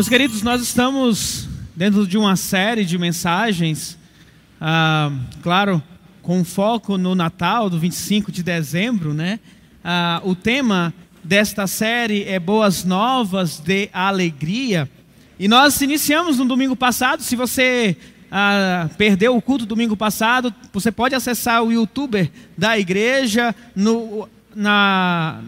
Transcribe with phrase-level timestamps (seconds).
[0.00, 3.98] Meus queridos, nós estamos dentro de uma série de mensagens,
[4.60, 5.82] ah, claro,
[6.22, 9.40] com foco no Natal do 25 de dezembro, né?
[9.84, 14.88] Ah, o tema desta série é Boas Novas de Alegria.
[15.38, 17.22] E nós iniciamos no domingo passado.
[17.22, 17.96] Se você
[18.30, 25.40] ah, perdeu o culto domingo passado, você pode acessar o youtuber da igreja no, na,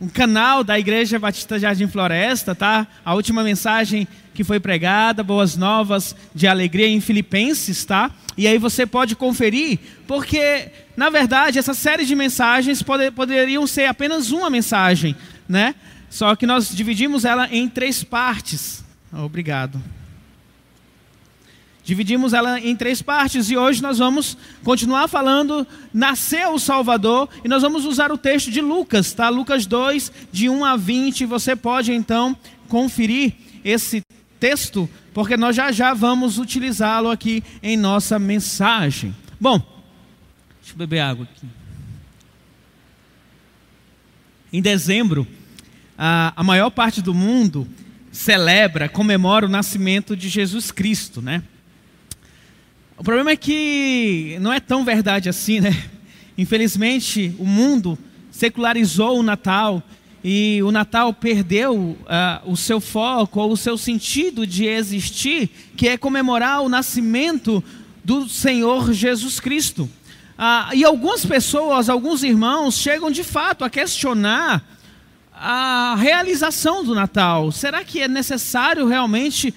[0.00, 2.86] um canal da Igreja Batista Jardim Floresta, tá?
[3.04, 8.10] A última mensagem que foi pregada, boas novas de alegria em Filipenses, tá?
[8.36, 13.86] E aí você pode conferir, porque na verdade essa série de mensagens pode, poderiam ser
[13.86, 15.14] apenas uma mensagem,
[15.46, 15.74] né?
[16.08, 18.82] Só que nós dividimos ela em três partes.
[19.12, 19.80] Obrigado.
[21.82, 27.48] Dividimos ela em três partes e hoje nós vamos continuar falando nasceu o Salvador e
[27.48, 29.28] nós vamos usar o texto de Lucas, tá?
[29.28, 31.24] Lucas 2, de 1 a 20.
[31.26, 32.36] Você pode então
[32.68, 33.32] conferir
[33.64, 34.02] esse
[34.38, 39.14] texto, porque nós já já vamos utilizá-lo aqui em nossa mensagem.
[39.40, 39.58] Bom,
[40.60, 41.46] deixa eu beber água aqui.
[44.52, 45.26] Em dezembro,
[45.96, 47.66] a, a maior parte do mundo
[48.12, 51.42] celebra, comemora o nascimento de Jesus Cristo, né?
[53.00, 55.74] O problema é que não é tão verdade assim, né?
[56.36, 57.98] Infelizmente, o mundo
[58.30, 59.82] secularizou o Natal
[60.22, 61.96] e o Natal perdeu uh,
[62.44, 65.48] o seu foco ou o seu sentido de existir,
[65.78, 67.64] que é comemorar o nascimento
[68.04, 69.84] do Senhor Jesus Cristo.
[70.38, 74.62] Uh, e algumas pessoas, alguns irmãos, chegam de fato a questionar
[75.32, 77.50] a realização do Natal.
[77.50, 79.54] Será que é necessário realmente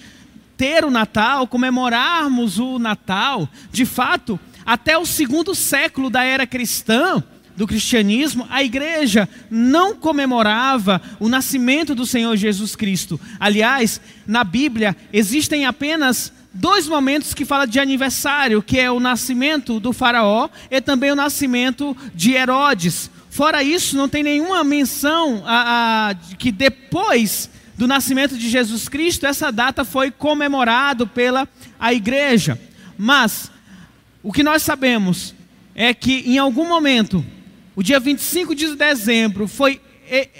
[0.64, 3.50] ter o Natal, comemorarmos o Natal.
[3.70, 7.22] De fato, até o segundo século da era cristã,
[7.54, 13.20] do cristianismo, a igreja não comemorava o nascimento do Senhor Jesus Cristo.
[13.38, 19.82] Aliás, na Bíblia existem apenas dois momentos que fala de aniversário, que é o nascimento
[19.82, 23.12] do faraó e também o nascimento de Herodes.
[23.30, 29.26] Fora isso, não tem nenhuma menção a, a que depois do nascimento de Jesus Cristo,
[29.26, 31.48] essa data foi comemorado pela
[31.80, 32.60] a igreja.
[32.98, 33.52] Mas
[34.22, 35.34] o que nós sabemos
[35.76, 37.26] é que em algum momento,
[37.76, 39.82] o dia 25 de dezembro foi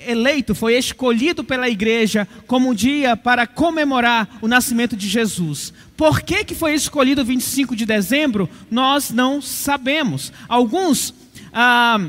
[0.08, 5.74] eleito, foi escolhido pela igreja como um dia para comemorar o nascimento de Jesus.
[5.98, 8.50] Por que, que foi escolhido 25 de dezembro?
[8.70, 10.32] Nós não sabemos.
[10.48, 11.14] Alguns
[11.52, 12.00] ah,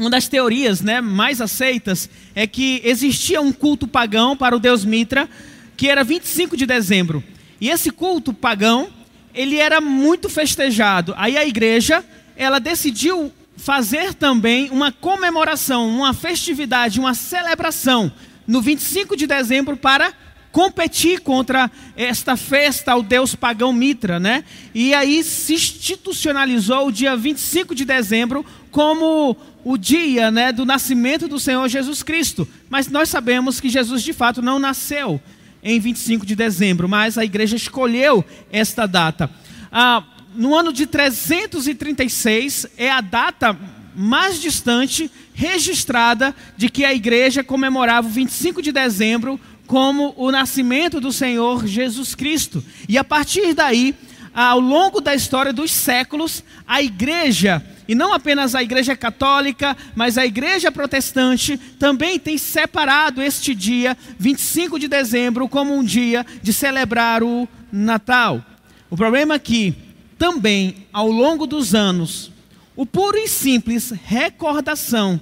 [0.00, 4.84] uma das teorias né, mais aceitas é que existia um culto pagão para o deus
[4.84, 5.28] Mitra,
[5.76, 7.22] que era 25 de dezembro.
[7.60, 8.88] E esse culto pagão,
[9.34, 11.14] ele era muito festejado.
[11.18, 12.02] Aí a igreja,
[12.34, 18.10] ela decidiu fazer também uma comemoração, uma festividade, uma celebração
[18.46, 20.14] no 25 de dezembro para
[20.50, 24.44] competir contra esta festa ao deus pagão Mitra, né?
[24.74, 31.28] E aí se institucionalizou o dia 25 de dezembro como o dia né, do nascimento
[31.28, 32.48] do Senhor Jesus Cristo.
[32.68, 35.20] Mas nós sabemos que Jesus de fato não nasceu
[35.62, 39.30] em 25 de dezembro, mas a igreja escolheu esta data.
[39.70, 40.02] Ah,
[40.34, 43.56] no ano de 336 é a data
[43.94, 51.00] mais distante registrada de que a igreja comemorava o 25 de dezembro como o nascimento
[51.00, 52.64] do Senhor Jesus Cristo.
[52.88, 53.94] E a partir daí,
[54.34, 60.16] ao longo da história dos séculos, a igreja e não apenas a igreja católica, mas
[60.16, 66.52] a igreja protestante também tem separado este dia, 25 de dezembro, como um dia de
[66.52, 68.44] celebrar o Natal.
[68.88, 69.74] O problema é que,
[70.16, 72.30] também, ao longo dos anos,
[72.76, 75.20] o puro e simples recordação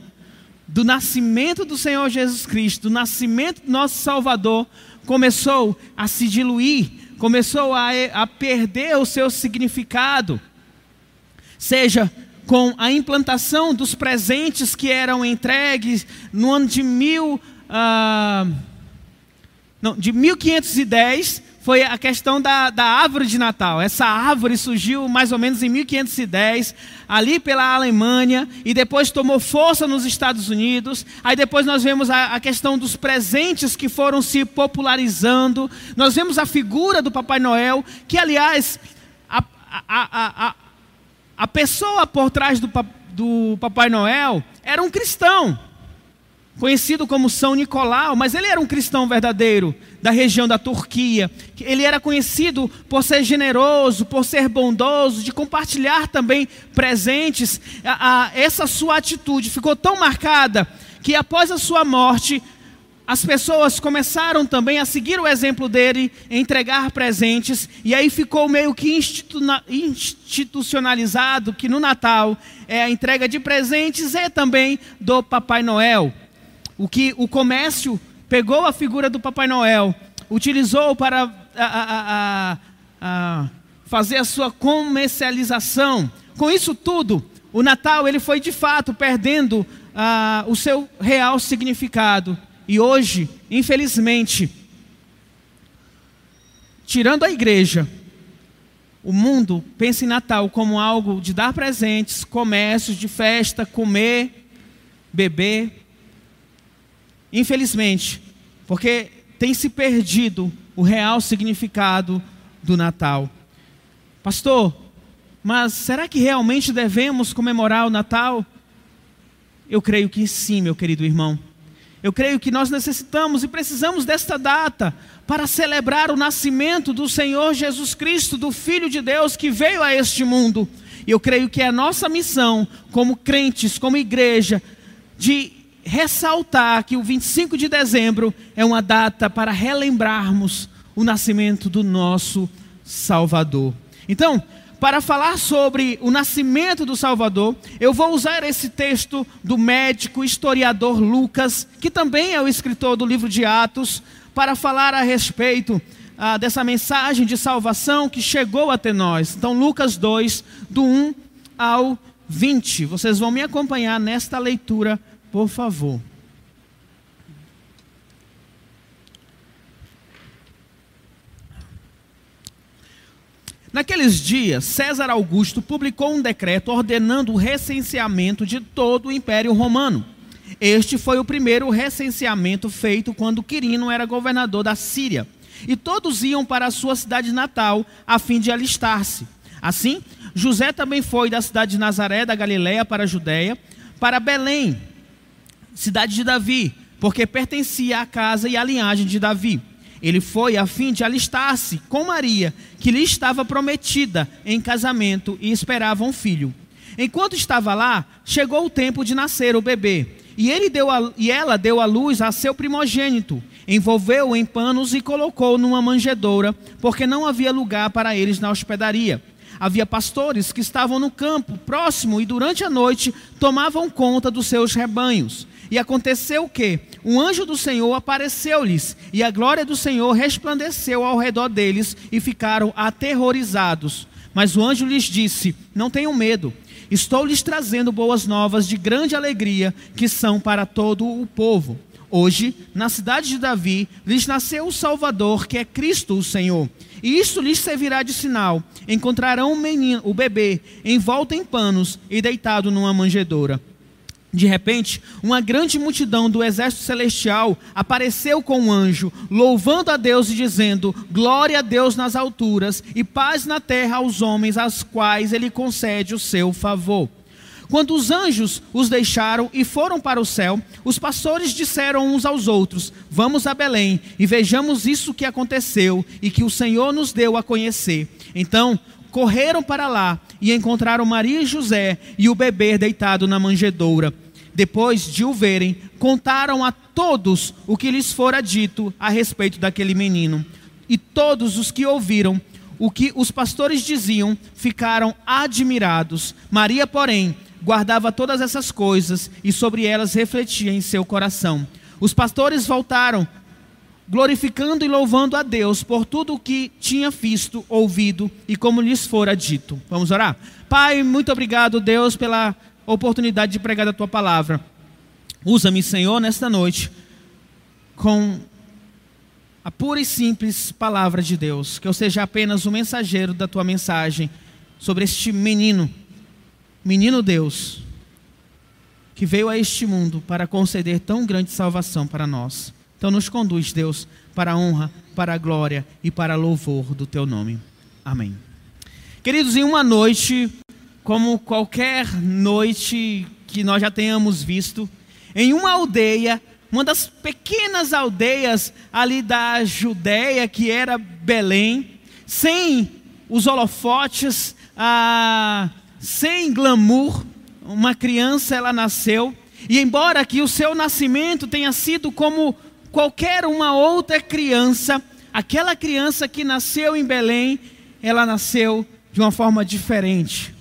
[0.67, 4.67] do nascimento do Senhor Jesus Cristo, do nascimento do nosso Salvador,
[5.07, 10.39] começou a se diluir, começou a, a perder o seu significado.
[11.59, 12.13] Seja
[12.49, 18.55] com a implantação dos presentes que eram entregues no ano de mil, uh,
[19.83, 23.83] não, de 1510 foi a questão da, da árvore de Natal.
[23.83, 26.75] Essa árvore surgiu mais ou menos em 1510,
[27.07, 31.05] ali pela Alemanha, e depois tomou força nos Estados Unidos.
[31.23, 35.71] Aí depois nós vemos a, a questão dos presentes que foram se popularizando.
[35.95, 38.81] Nós vemos a figura do Papai Noel, que aliás,
[39.29, 39.45] a,
[39.87, 40.55] a,
[41.39, 42.69] a pessoa por trás do,
[43.13, 45.57] do Papai Noel era um cristão.
[46.59, 51.31] conhecido como São Nicolau, mas ele era um cristão verdadeiro da região da Turquia.
[51.61, 57.61] Ele era conhecido por ser generoso, por ser bondoso, de compartilhar também presentes.
[58.35, 60.67] Essa sua atitude ficou tão marcada
[61.01, 62.43] que após a sua morte,
[63.09, 68.75] as pessoas começaram também a seguir o exemplo dele, entregar presentes, e aí ficou meio
[68.75, 69.01] que
[69.67, 72.37] institucionalizado que no Natal
[72.69, 76.13] é a entrega de presentes e também do Papai Noel.
[76.77, 79.95] O que o comércio pegou a figura do Papai Noel,
[80.29, 82.59] utilizou para a, a,
[83.01, 83.49] a,
[83.87, 86.13] fazer a sua comercialização.
[86.37, 87.25] Com isso tudo,
[87.55, 89.67] o Natal ele foi de fato perdendo
[90.47, 92.37] o seu real significado.
[92.69, 94.51] E hoje, infelizmente,
[96.87, 97.89] tirando a igreja,
[99.03, 104.51] o mundo pensa em Natal como algo de dar presentes, comércios, de festa, comer,
[105.11, 105.87] beber.
[107.33, 108.21] Infelizmente,
[108.67, 112.23] porque tem se perdido o real significado
[112.63, 113.31] do Natal.
[114.23, 114.77] Pastor,
[115.43, 118.45] mas será que realmente devemos comemorar o Natal?
[119.71, 121.39] Eu creio que sim, meu querido irmão.
[122.03, 124.95] Eu creio que nós necessitamos e precisamos desta data
[125.27, 129.95] para celebrar o nascimento do Senhor Jesus Cristo, do Filho de Deus que veio a
[129.95, 130.69] este mundo.
[131.07, 134.63] E eu creio que é a nossa missão, como crentes, como igreja,
[135.19, 135.53] de
[135.83, 142.49] ressaltar que o 25 de dezembro é uma data para relembrarmos o nascimento do nosso
[142.85, 143.75] Salvador.
[144.09, 144.43] Então,
[144.81, 151.01] para falar sobre o nascimento do Salvador, eu vou usar esse texto do médico historiador
[151.01, 154.03] Lucas, que também é o escritor do livro de Atos,
[154.35, 155.83] para falar a respeito
[156.17, 159.35] ah, dessa mensagem de salvação que chegou até nós.
[159.37, 161.15] Então, Lucas 2, do 1
[161.59, 161.99] ao
[162.29, 162.85] 20.
[162.85, 165.01] Vocês vão me acompanhar nesta leitura,
[165.33, 166.01] por favor.
[173.73, 180.05] Naqueles dias, César Augusto publicou um decreto ordenando o recenseamento de todo o Império Romano.
[180.61, 185.27] Este foi o primeiro recenseamento feito quando Quirino era governador da Síria.
[185.67, 189.27] E todos iam para a sua cidade natal a fim de alistar-se.
[189.61, 190.03] Assim,
[190.35, 193.59] José também foi da cidade de Nazaré, da Galiléia, para a Judéia,
[194.01, 194.81] para Belém,
[195.75, 199.61] cidade de Davi, porque pertencia à casa e à linhagem de Davi
[200.03, 205.51] ele foi a fim de alistar-se com Maria, que lhe estava prometida em casamento e
[205.51, 206.55] esperava um filho.
[206.97, 210.07] Enquanto estava lá, chegou o tempo de nascer o bebê.
[210.37, 214.95] E, ele deu a, e ela deu à luz a seu primogênito, envolveu-o em panos
[214.95, 219.21] e colocou numa manjedoura, porque não havia lugar para eles na hospedaria.
[219.61, 224.75] Havia pastores que estavam no campo próximo e durante a noite tomavam conta dos seus
[224.75, 225.47] rebanhos.
[225.71, 231.19] E aconteceu que um anjo do Senhor apareceu-lhes, e a glória do Senhor resplandeceu ao
[231.19, 234.07] redor deles, e ficaram aterrorizados.
[234.33, 236.53] Mas o anjo lhes disse: Não tenham medo,
[236.91, 241.79] estou lhes trazendo boas novas de grande alegria, que são para todo o povo.
[242.11, 246.69] Hoje, na cidade de Davi, lhes nasceu o Salvador, que é Cristo o Senhor.
[247.03, 252.23] E isto lhes servirá de sinal: encontrarão o menino, o bebê, envolto em panos e
[252.23, 253.61] deitado numa manjedoura.
[254.33, 260.29] De repente, uma grande multidão do exército celestial apareceu com um anjo, louvando a Deus
[260.31, 265.33] e dizendo: Glória a Deus nas alturas e paz na terra aos homens, aos quais
[265.33, 267.09] ele concede o seu favor.
[267.71, 272.49] Quando os anjos os deixaram e foram para o céu, os pastores disseram uns aos
[272.49, 277.37] outros: Vamos a Belém e vejamos isso que aconteceu e que o Senhor nos deu
[277.37, 278.09] a conhecer.
[278.35, 278.79] Então,
[279.11, 284.15] correram para lá e encontraram Maria e José e o bebê deitado na manjedoura.
[284.59, 289.95] Depois de o verem, contaram a todos o que lhes fora dito a respeito daquele
[289.95, 290.45] menino.
[290.89, 292.41] E todos os que ouviram
[292.77, 296.35] o que os pastores diziam ficaram admirados.
[296.51, 301.65] Maria, porém, guardava todas essas coisas e sobre elas refletia em seu coração.
[302.01, 303.29] Os pastores voltaram
[304.09, 309.07] glorificando e louvando a Deus por tudo o que tinha visto, ouvido e como lhes
[309.07, 309.81] fora dito.
[309.89, 310.37] Vamos orar?
[310.69, 312.57] Pai, muito obrigado, Deus, pela
[312.93, 314.61] oportunidade de pregar a tua palavra.
[315.45, 316.91] Usa-me, Senhor, nesta noite
[317.95, 318.41] com
[319.65, 323.63] a pura e simples palavra de Deus, que eu seja apenas o mensageiro da tua
[323.65, 324.31] mensagem
[324.79, 325.91] sobre este menino,
[326.85, 327.83] menino Deus,
[329.15, 332.73] que veio a este mundo para conceder tão grande salvação para nós.
[332.97, 337.27] Então nos conduz, Deus, para a honra, para a glória e para louvor do teu
[337.27, 337.59] nome.
[338.05, 338.35] Amém.
[339.23, 340.51] Queridos, em uma noite,
[341.03, 344.89] como qualquer noite que nós já tenhamos visto,
[345.35, 346.41] em uma aldeia
[346.71, 352.91] uma das pequenas aldeias ali da Judéia, que era Belém, sem
[353.29, 357.25] os holofotes, ah, sem glamour,
[357.63, 359.35] uma criança ela nasceu,
[359.69, 362.55] e embora que o seu nascimento tenha sido como
[362.93, 365.03] qualquer uma outra criança,
[365.33, 367.59] aquela criança que nasceu em Belém,
[368.03, 370.55] ela nasceu de uma forma diferente.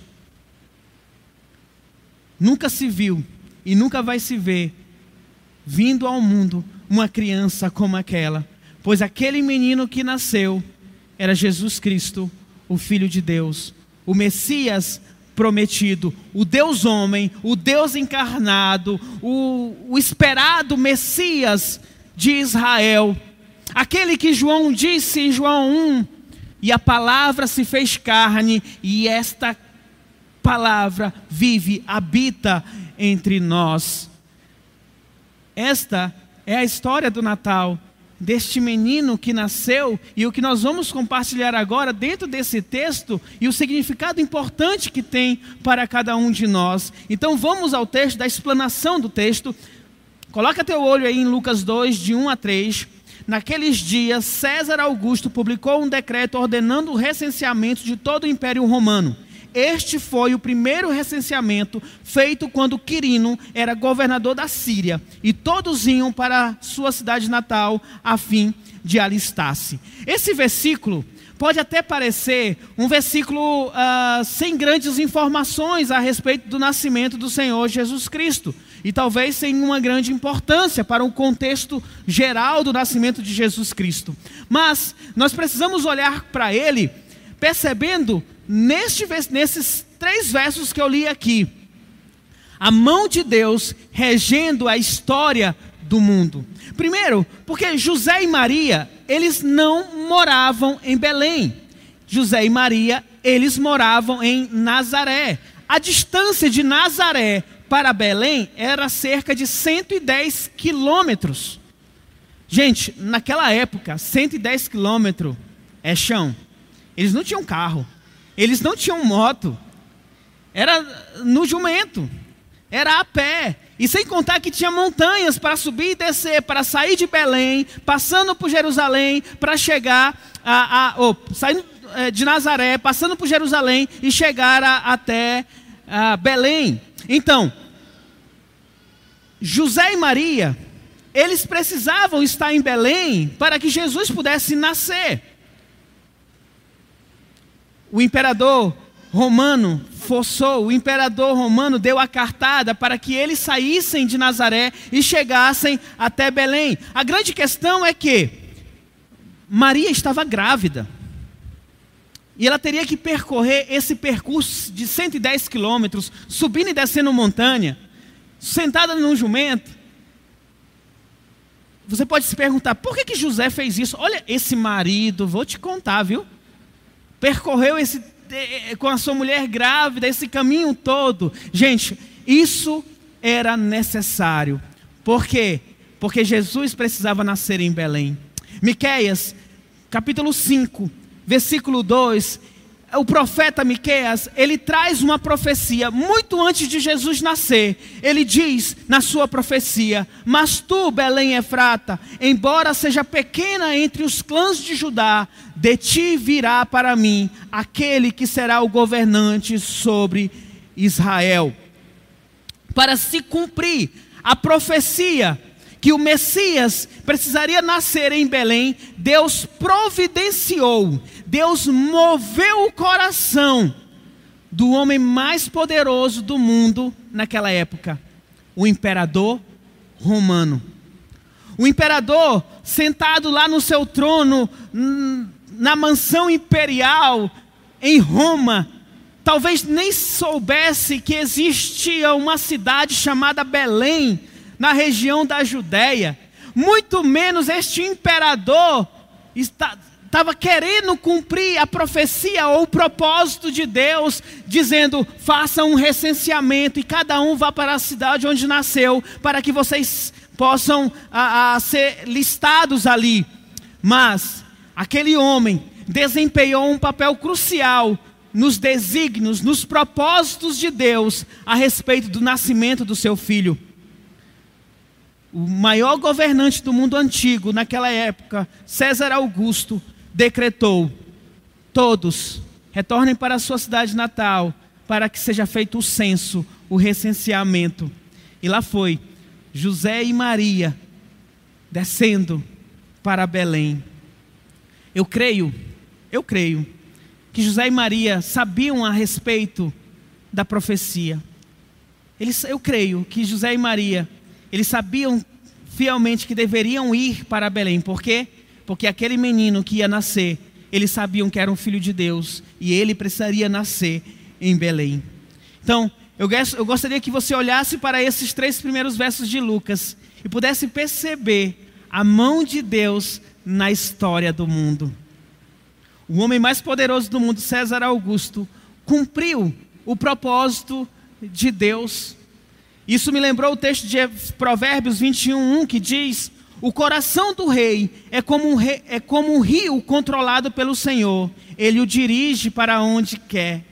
[2.38, 3.24] Nunca se viu
[3.64, 4.72] e nunca vai se ver
[5.66, 8.48] vindo ao mundo uma criança como aquela,
[8.82, 10.62] pois aquele menino que nasceu
[11.18, 12.30] era Jesus Cristo,
[12.68, 13.74] o Filho de Deus,
[14.06, 15.00] o Messias
[15.36, 21.80] prometido, o Deus homem, o Deus encarnado, o, o esperado Messias
[22.16, 23.16] de Israel,
[23.74, 26.06] aquele que João disse em João 1,
[26.62, 29.56] e a palavra se fez carne, e esta
[30.42, 32.64] palavra vive, habita
[32.98, 34.08] entre nós.
[35.54, 36.14] Esta
[36.46, 37.78] é a história do Natal,
[38.20, 43.46] deste menino que nasceu e o que nós vamos compartilhar agora dentro desse texto e
[43.46, 46.92] o significado importante que tem para cada um de nós.
[47.08, 49.54] Então vamos ao texto, da explanação do texto.
[50.32, 52.88] Coloca teu olho aí em Lucas 2, de 1 a 3.
[53.26, 59.16] Naqueles dias, César Augusto publicou um decreto ordenando o recenseamento de todo o Império Romano.
[59.54, 66.12] Este foi o primeiro recenseamento feito quando Quirino era governador da Síria, e todos iam
[66.12, 69.80] para sua cidade natal a fim de alistar-se.
[70.06, 71.04] Esse versículo
[71.38, 77.68] pode até parecer um versículo uh, sem grandes informações a respeito do nascimento do Senhor
[77.68, 83.32] Jesus Cristo e talvez sem uma grande importância para o contexto geral do nascimento de
[83.32, 84.16] Jesus Cristo.
[84.48, 86.90] Mas nós precisamos olhar para ele
[87.38, 91.46] percebendo neste, nesses três versos que eu li aqui,
[92.58, 96.44] a mão de Deus regendo a história do mundo.
[96.76, 101.54] Primeiro, porque José e Maria, eles não moravam em Belém.
[102.06, 105.38] José e Maria, eles moravam em Nazaré.
[105.68, 111.60] A distância de Nazaré para Belém era cerca de 110 quilômetros.
[112.48, 115.36] Gente, naquela época, 110 quilômetros
[115.82, 116.34] é chão.
[116.96, 117.86] Eles não tinham carro,
[118.38, 119.58] eles não tinham moto,
[120.54, 120.80] era
[121.24, 122.08] no jumento,
[122.70, 123.56] era a pé.
[123.76, 128.36] E sem contar que tinha montanhas para subir e descer, para sair de Belém, passando
[128.36, 131.64] por Jerusalém, para chegar a, a oh, saindo
[131.94, 135.44] é, de Nazaré, passando por Jerusalém e chegar a, até
[135.86, 136.80] a Belém.
[137.08, 137.52] Então,
[139.40, 140.56] José e Maria,
[141.12, 145.37] eles precisavam estar em Belém para que Jesus pudesse nascer.
[147.90, 148.76] O imperador
[149.12, 155.02] romano forçou, o imperador romano deu a cartada para que eles saíssem de Nazaré e
[155.02, 156.76] chegassem até Belém.
[156.94, 158.30] A grande questão é que
[159.48, 160.88] Maria estava grávida.
[162.36, 167.76] E ela teria que percorrer esse percurso de 110 quilômetros, subindo e descendo montanha,
[168.38, 169.70] sentada num jumento.
[171.88, 173.96] Você pode se perguntar, por que, que José fez isso?
[173.98, 176.24] Olha, esse marido, vou te contar, viu?
[177.20, 178.02] Percorreu esse,
[178.78, 181.32] com a sua mulher grávida, esse caminho todo.
[181.52, 182.84] Gente, isso
[183.22, 184.60] era necessário.
[185.02, 185.60] Por quê?
[185.98, 188.16] Porque Jesus precisava nascer em Belém.
[188.62, 189.34] Miqueias,
[189.90, 190.90] capítulo 5,
[191.26, 192.40] versículo 2,
[192.96, 197.76] o profeta Miqueias, ele traz uma profecia muito antes de Jesus nascer.
[198.02, 204.58] Ele diz na sua profecia: "Mas tu, Belém Efrata, embora seja pequena entre os clãs
[204.58, 210.30] de Judá, de ti virá para mim aquele que será o governante sobre
[210.76, 211.54] Israel."
[212.74, 213.90] Para se cumprir
[214.22, 215.38] a profecia
[215.80, 223.74] que o Messias precisaria nascer em Belém, Deus providenciou, Deus moveu o coração
[224.50, 228.00] do homem mais poderoso do mundo naquela época,
[228.56, 229.40] o imperador
[230.00, 230.60] romano.
[231.56, 234.48] O imperador, sentado lá no seu trono,
[235.50, 237.28] na mansão imperial
[237.82, 238.68] em Roma,
[239.24, 244.20] talvez nem soubesse que existia uma cidade chamada Belém
[244.58, 246.18] na região da Judéia.
[246.54, 248.86] Muito menos este imperador
[249.34, 256.82] estava querendo cumprir a profecia ou o propósito de Deus, dizendo: faça um recenseamento e
[256.82, 262.04] cada um vá para a cidade onde nasceu, para que vocês possam a, a ser
[262.06, 263.24] listados ali.
[263.82, 267.98] Mas aquele homem desempenhou um papel crucial
[268.32, 273.58] nos desígnios, nos propósitos de Deus a respeito do nascimento do seu filho.
[275.32, 279.80] O maior governante do mundo antigo, naquela época, César Augusto,
[280.14, 280.90] decretou:
[281.72, 284.54] todos retornem para a sua cidade natal,
[284.86, 287.90] para que seja feito o censo, o recenseamento.
[288.42, 289.00] E lá foi
[289.52, 290.76] José e Maria
[291.70, 292.42] descendo
[293.02, 293.82] para Belém.
[294.94, 295.52] Eu creio,
[296.10, 296.66] eu creio,
[297.32, 299.72] que José e Maria sabiam a respeito
[300.32, 301.22] da profecia.
[302.18, 304.08] Eles, eu creio que José e Maria,
[304.52, 305.24] eles sabiam
[305.76, 307.80] fielmente que deveriam ir para Belém.
[307.80, 308.26] Por quê?
[308.66, 310.38] Porque aquele menino que ia nascer,
[310.72, 314.02] eles sabiam que era um filho de Deus e ele precisaria nascer
[314.40, 315.02] em Belém.
[315.62, 320.28] Então, eu, eu gostaria que você olhasse para esses três primeiros versos de Lucas e
[320.28, 321.56] pudesse perceber
[321.90, 324.92] a mão de Deus na história do mundo.
[326.08, 328.48] O homem mais poderoso do mundo, César Augusto,
[328.84, 330.88] cumpriu o propósito
[331.22, 332.16] de Deus.
[332.88, 333.98] Isso me lembrou o texto de
[334.38, 339.34] Provérbios 21, 1, que diz: O coração do rei é como, um rei, é como
[339.34, 343.62] um rio controlado pelo Senhor, ele o dirige para onde quer.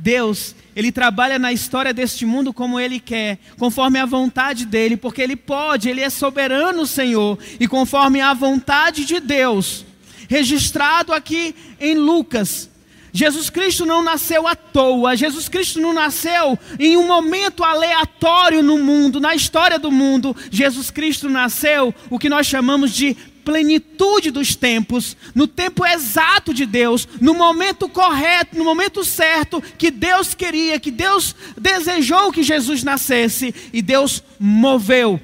[0.00, 5.20] Deus, Ele trabalha na história deste mundo como Ele quer, conforme a vontade dEle, porque
[5.20, 9.84] Ele pode, Ele é soberano, Senhor, e conforme a vontade de Deus,
[10.26, 12.69] registrado aqui em Lucas,
[13.12, 18.78] Jesus Cristo não nasceu à toa, Jesus Cristo não nasceu em um momento aleatório no
[18.78, 20.36] mundo, na história do mundo.
[20.50, 26.66] Jesus Cristo nasceu o que nós chamamos de plenitude dos tempos, no tempo exato de
[26.66, 32.84] Deus, no momento correto, no momento certo que Deus queria, que Deus desejou que Jesus
[32.84, 35.20] nascesse e Deus moveu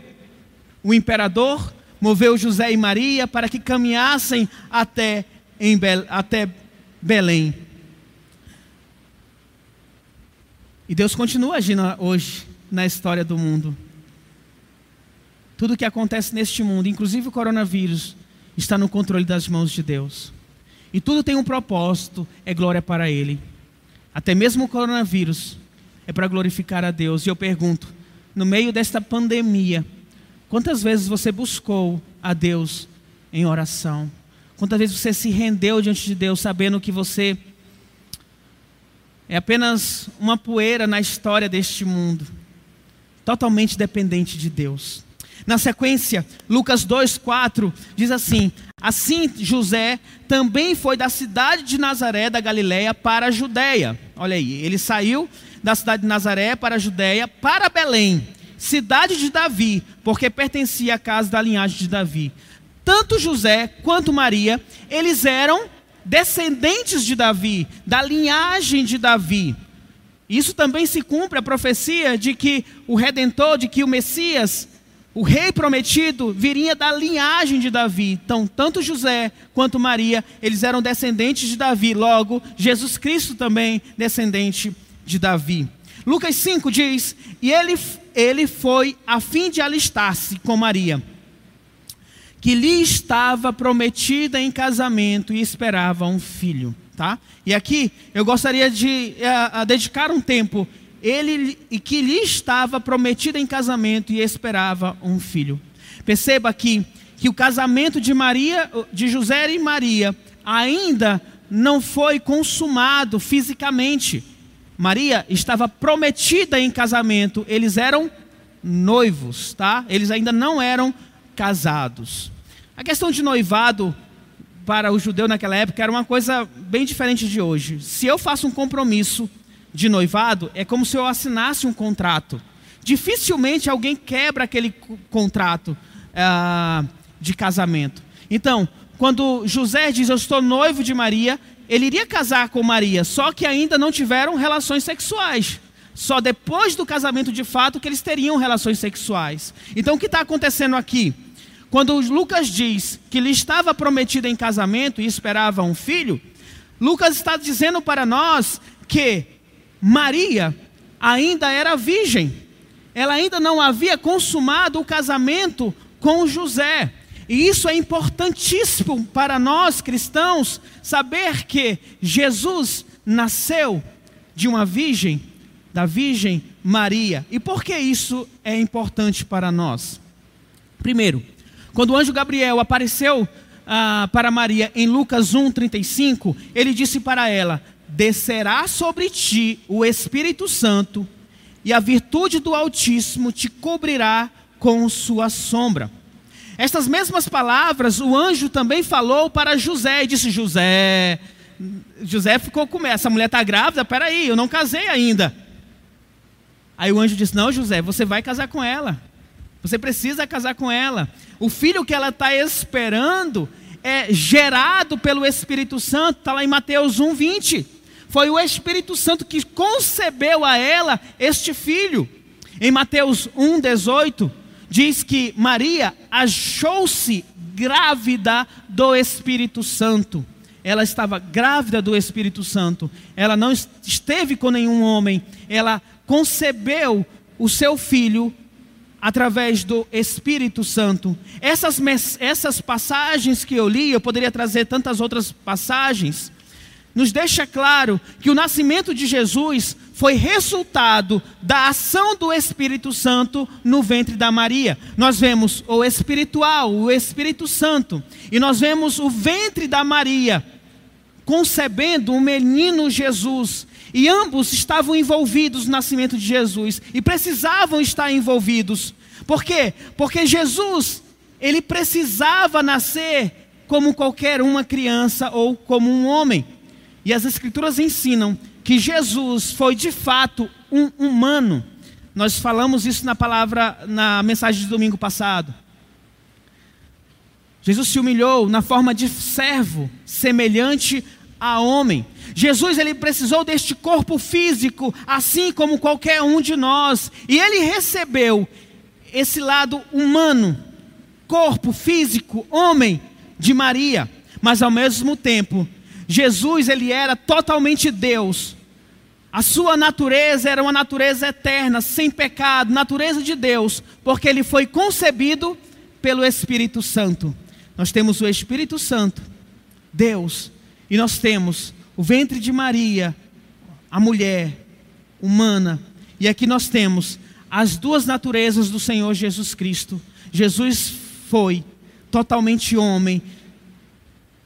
[0.83, 5.25] o imperador, moveu José e Maria para que caminhassem até,
[5.59, 6.49] Be até
[7.01, 7.66] Belém.
[10.89, 13.77] E Deus continua agindo hoje na história do mundo.
[15.57, 18.15] Tudo que acontece neste mundo, inclusive o coronavírus,
[18.57, 20.33] está no controle das mãos de Deus.
[20.93, 23.41] E tudo tem um propósito, é glória para Ele.
[24.15, 25.59] Até mesmo o coronavírus
[26.07, 27.27] é para glorificar a Deus.
[27.27, 27.89] E eu pergunto,
[28.35, 29.85] no meio desta pandemia,
[30.49, 32.89] quantas vezes você buscou a Deus
[33.33, 34.11] em oração?
[34.57, 37.37] Quantas vezes você se rendeu diante de Deus sabendo que você
[39.29, 42.27] é apenas uma poeira na história deste mundo,
[43.25, 45.05] totalmente dependente de Deus.
[45.47, 52.41] Na sequência, Lucas 2,4 diz assim: Assim José também foi da cidade de Nazaré da
[52.41, 53.99] Galiléia para a Judéia.
[54.17, 55.29] Olha aí, ele saiu
[55.63, 60.99] da cidade de Nazaré para a Judéia, para Belém, cidade de Davi, porque pertencia à
[60.99, 62.33] casa da linhagem de Davi.
[62.85, 65.69] Tanto José quanto Maria, eles eram
[66.07, 69.57] descendentes de Davi, da linhagem de Davi.
[70.29, 74.69] Isso também se cumpre a profecia de que o redentor, de que o Messias,
[75.13, 78.13] o rei prometido, viria da linhagem de Davi.
[78.25, 81.93] Então, tanto José quanto Maria, eles eram descendentes de Davi.
[81.93, 85.69] Logo, Jesus Cristo também descendente de Davi.
[86.05, 87.77] Lucas 5 diz: E ele,
[88.15, 91.03] ele foi a fim de alistar-se com Maria
[92.47, 97.19] que lhe estava prometida em casamento e esperava um filho, tá?
[97.45, 100.65] E aqui eu gostaria de uh, dedicar um tempo
[101.03, 105.61] ele e que lhe estava prometida em casamento e esperava um filho.
[106.05, 113.19] Perceba aqui que o casamento de Maria, de José e Maria, ainda não foi consumado
[113.19, 114.23] fisicamente.
[114.79, 118.09] Maria estava prometida em casamento, eles eram
[118.63, 119.85] noivos, tá?
[119.89, 120.95] Eles ainda não eram
[121.35, 122.36] casados.
[122.77, 123.97] A questão de noivado
[124.67, 127.81] para o judeu naquela época era uma coisa bem diferente de hoje.
[127.81, 129.31] Se eu faço um compromisso
[129.73, 132.41] de noivado, é como se eu assinasse um contrato.
[132.85, 134.75] Dificilmente alguém quebra aquele
[135.09, 135.75] contrato
[136.13, 136.87] uh,
[137.19, 138.03] de casamento.
[138.31, 143.33] Então, quando José diz eu estou noivo de Maria, ele iria casar com Maria, só
[143.33, 145.61] que ainda não tiveram relações sexuais.
[145.95, 149.55] Só depois do casamento de fato que eles teriam relações sexuais.
[149.75, 151.15] Então o que está acontecendo aqui?
[151.77, 156.19] Quando Lucas diz que lhe estava prometido em casamento e esperava um filho,
[156.81, 158.59] Lucas está dizendo para nós
[158.89, 159.27] que
[159.79, 160.59] Maria
[160.99, 162.35] ainda era virgem.
[162.95, 166.95] Ela ainda não havia consumado o casamento com José.
[167.29, 173.85] E isso é importantíssimo para nós cristãos saber que Jesus nasceu
[174.35, 175.21] de uma virgem
[175.75, 177.27] da Virgem Maria.
[177.31, 180.01] E por que isso é importante para nós?
[180.79, 181.36] Primeiro,
[181.77, 183.29] quando o anjo Gabriel apareceu
[183.67, 190.49] ah, para Maria em Lucas 1,35, ele disse para ela: Descerá sobre ti o Espírito
[190.49, 191.07] Santo,
[191.63, 195.91] e a virtude do Altíssimo te cobrirá com sua sombra.
[196.57, 201.19] Estas mesmas palavras o anjo também falou para José e disse: José,
[202.03, 205.37] José ficou com essa mulher está grávida, peraí, eu não casei ainda.
[206.79, 208.99] Aí o anjo disse: Não, José, você vai casar com ela.
[209.63, 211.09] Você precisa casar com ela.
[211.39, 213.49] O filho que ela está esperando
[213.83, 217.67] é gerado pelo Espírito Santo, está lá em Mateus 1, 20.
[218.09, 222.09] Foi o Espírito Santo que concebeu a ela este filho.
[222.61, 224.31] Em Mateus 1, 18,
[224.69, 230.25] diz que Maria achou-se grávida do Espírito Santo.
[230.65, 232.91] Ela estava grávida do Espírito Santo.
[233.15, 235.23] Ela não esteve com nenhum homem.
[235.49, 237.07] Ela concebeu
[237.39, 238.35] o seu filho
[239.01, 241.17] através do Espírito Santo.
[241.41, 241.81] Essas,
[242.19, 246.33] essas passagens que eu li, eu poderia trazer tantas outras passagens,
[246.95, 253.47] nos deixa claro que o nascimento de Jesus foi resultado da ação do Espírito Santo
[253.63, 254.79] no ventre da Maria.
[254.97, 260.45] Nós vemos o espiritual, o Espírito Santo, e nós vemos o ventre da Maria
[261.27, 263.67] concebendo o menino Jesus.
[263.95, 268.95] E ambos estavam envolvidos no nascimento de Jesus e precisavam estar envolvidos.
[269.27, 269.73] Por quê?
[269.97, 271.03] Porque Jesus,
[271.41, 273.33] ele precisava nascer
[273.67, 276.45] como qualquer uma criança ou como um homem.
[277.05, 281.65] E as escrituras ensinam que Jesus foi de fato um humano.
[282.15, 285.55] Nós falamos isso na palavra na mensagem de domingo passado.
[287.63, 291.05] Jesus se humilhou na forma de servo, semelhante
[291.39, 292.07] a homem.
[292.39, 298.47] Jesus ele precisou deste corpo físico, assim como qualquer um de nós, e ele recebeu
[299.11, 300.63] esse lado humano,
[301.27, 303.01] corpo físico, homem
[303.39, 304.07] de Maria,
[304.43, 305.67] mas ao mesmo tempo,
[306.07, 308.55] Jesus ele era totalmente Deus.
[309.33, 314.67] A sua natureza era uma natureza eterna, sem pecado, natureza de Deus, porque ele foi
[314.67, 315.57] concebido
[316.03, 317.35] pelo Espírito Santo.
[317.79, 319.23] Nós temos o Espírito Santo,
[319.91, 320.53] Deus,
[320.91, 323.17] e nós temos o ventre de Maria,
[323.91, 324.67] a mulher
[325.21, 325.81] humana,
[326.21, 327.19] e aqui nós temos
[327.51, 330.01] as duas naturezas do Senhor Jesus Cristo.
[330.31, 330.93] Jesus
[331.29, 331.65] foi
[332.11, 333.23] totalmente homem,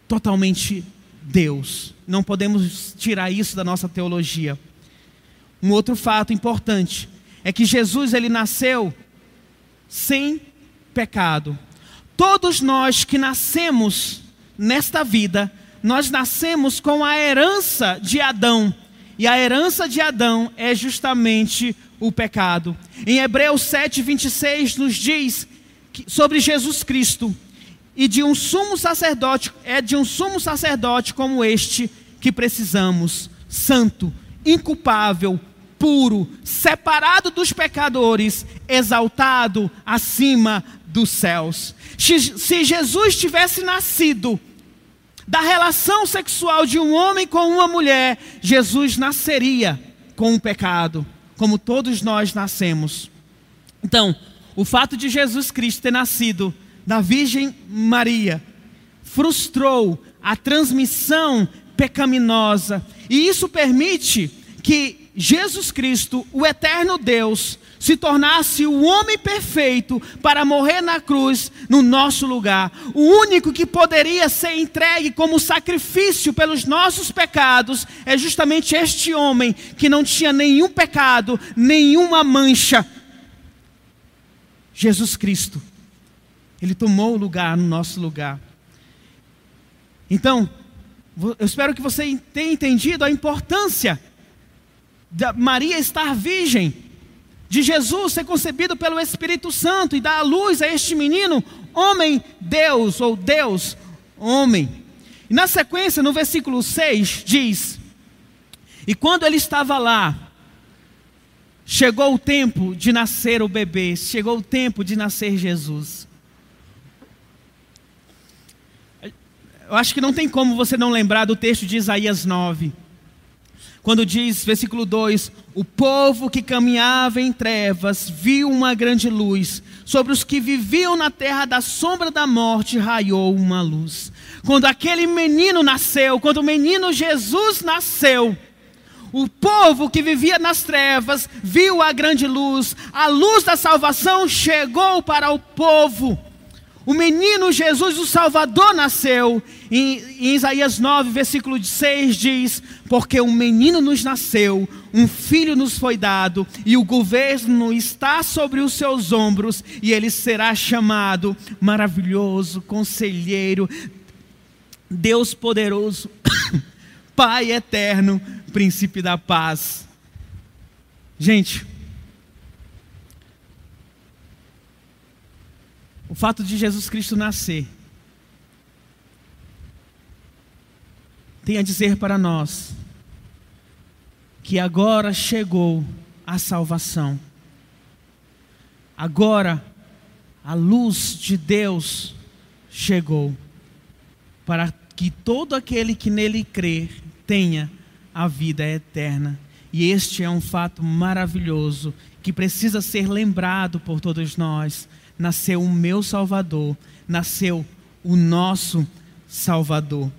[0.06, 0.84] totalmente
[1.22, 1.94] Deus.
[2.06, 4.58] Não podemos tirar isso da nossa teologia.
[5.62, 7.08] Um outro fato importante
[7.44, 8.94] é que Jesus ele nasceu
[9.88, 10.40] sem
[10.92, 11.58] pecado.
[12.16, 14.22] Todos nós que nascemos
[14.56, 18.74] nesta vida, nós nascemos com a herança de Adão.
[19.18, 22.76] E a herança de Adão é justamente o pecado.
[23.06, 25.46] Em Hebreus 7, 26 nos diz
[25.92, 27.34] que, sobre Jesus Cristo
[27.94, 31.90] e de um sumo sacerdote, é de um sumo sacerdote como este
[32.20, 34.12] que precisamos, santo,
[34.44, 35.38] inculpável,
[35.78, 41.74] puro, separado dos pecadores, exaltado acima dos céus.
[41.98, 44.38] Se Jesus tivesse nascido
[45.30, 49.80] da relação sexual de um homem com uma mulher, Jesus nasceria
[50.16, 53.08] com o um pecado, como todos nós nascemos.
[53.80, 54.12] Então,
[54.56, 56.52] o fato de Jesus Cristo ter nascido
[56.84, 58.42] da Virgem Maria
[59.04, 64.28] frustrou a transmissão pecaminosa, e isso permite
[64.64, 71.50] que Jesus Cristo, o eterno Deus, se tornasse o homem perfeito para morrer na cruz
[71.66, 72.70] no nosso lugar.
[72.92, 79.54] O único que poderia ser entregue como sacrifício pelos nossos pecados é justamente este homem
[79.54, 82.86] que não tinha nenhum pecado, nenhuma mancha.
[84.74, 85.60] Jesus Cristo.
[86.60, 88.38] Ele tomou o lugar no nosso lugar.
[90.10, 90.50] Então,
[91.18, 93.98] eu espero que você tenha entendido a importância
[95.10, 96.89] da Maria estar virgem
[97.50, 101.42] de Jesus ser concebido pelo Espírito Santo e dar a luz a este menino,
[101.74, 103.76] homem Deus, ou Deus,
[104.16, 104.84] homem.
[105.28, 107.80] E na sequência, no versículo 6, diz:
[108.86, 110.16] E quando ele estava lá,
[111.66, 116.06] chegou o tempo de nascer o bebê, chegou o tempo de nascer Jesus.
[119.02, 122.72] Eu acho que não tem como você não lembrar do texto de Isaías 9
[123.82, 130.12] quando diz, versículo 2: O povo que caminhava em trevas viu uma grande luz, sobre
[130.12, 134.12] os que viviam na terra da sombra da morte raiou uma luz.
[134.44, 138.36] Quando aquele menino nasceu, quando o menino Jesus nasceu,
[139.12, 145.02] o povo que vivia nas trevas viu a grande luz, a luz da salvação chegou
[145.02, 146.18] para o povo.
[146.90, 149.40] O menino Jesus, o Salvador, nasceu.
[149.70, 155.78] Em, em Isaías 9, versículo 6 diz: Porque um menino nos nasceu, um filho nos
[155.78, 162.60] foi dado, e o governo está sobre os seus ombros, e ele será chamado Maravilhoso,
[162.60, 163.70] Conselheiro,
[164.90, 166.10] Deus Poderoso,
[167.14, 168.20] Pai Eterno,
[168.52, 169.86] Príncipe da Paz.
[171.20, 171.64] Gente,
[176.10, 177.68] o fato de Jesus Cristo nascer
[181.44, 182.74] tem a dizer para nós
[184.42, 185.84] que agora chegou
[186.26, 187.18] a salvação.
[188.98, 189.64] Agora
[190.44, 192.12] a luz de Deus
[192.68, 193.36] chegou
[194.44, 196.90] para que todo aquele que nele crer
[197.24, 197.70] tenha
[198.12, 199.38] a vida eterna.
[199.72, 204.88] E este é um fato maravilhoso que precisa ser lembrado por todos nós
[205.20, 206.74] nasceu o meu Salvador,
[207.06, 207.64] nasceu
[208.02, 208.86] o nosso
[209.28, 210.10] Salvador.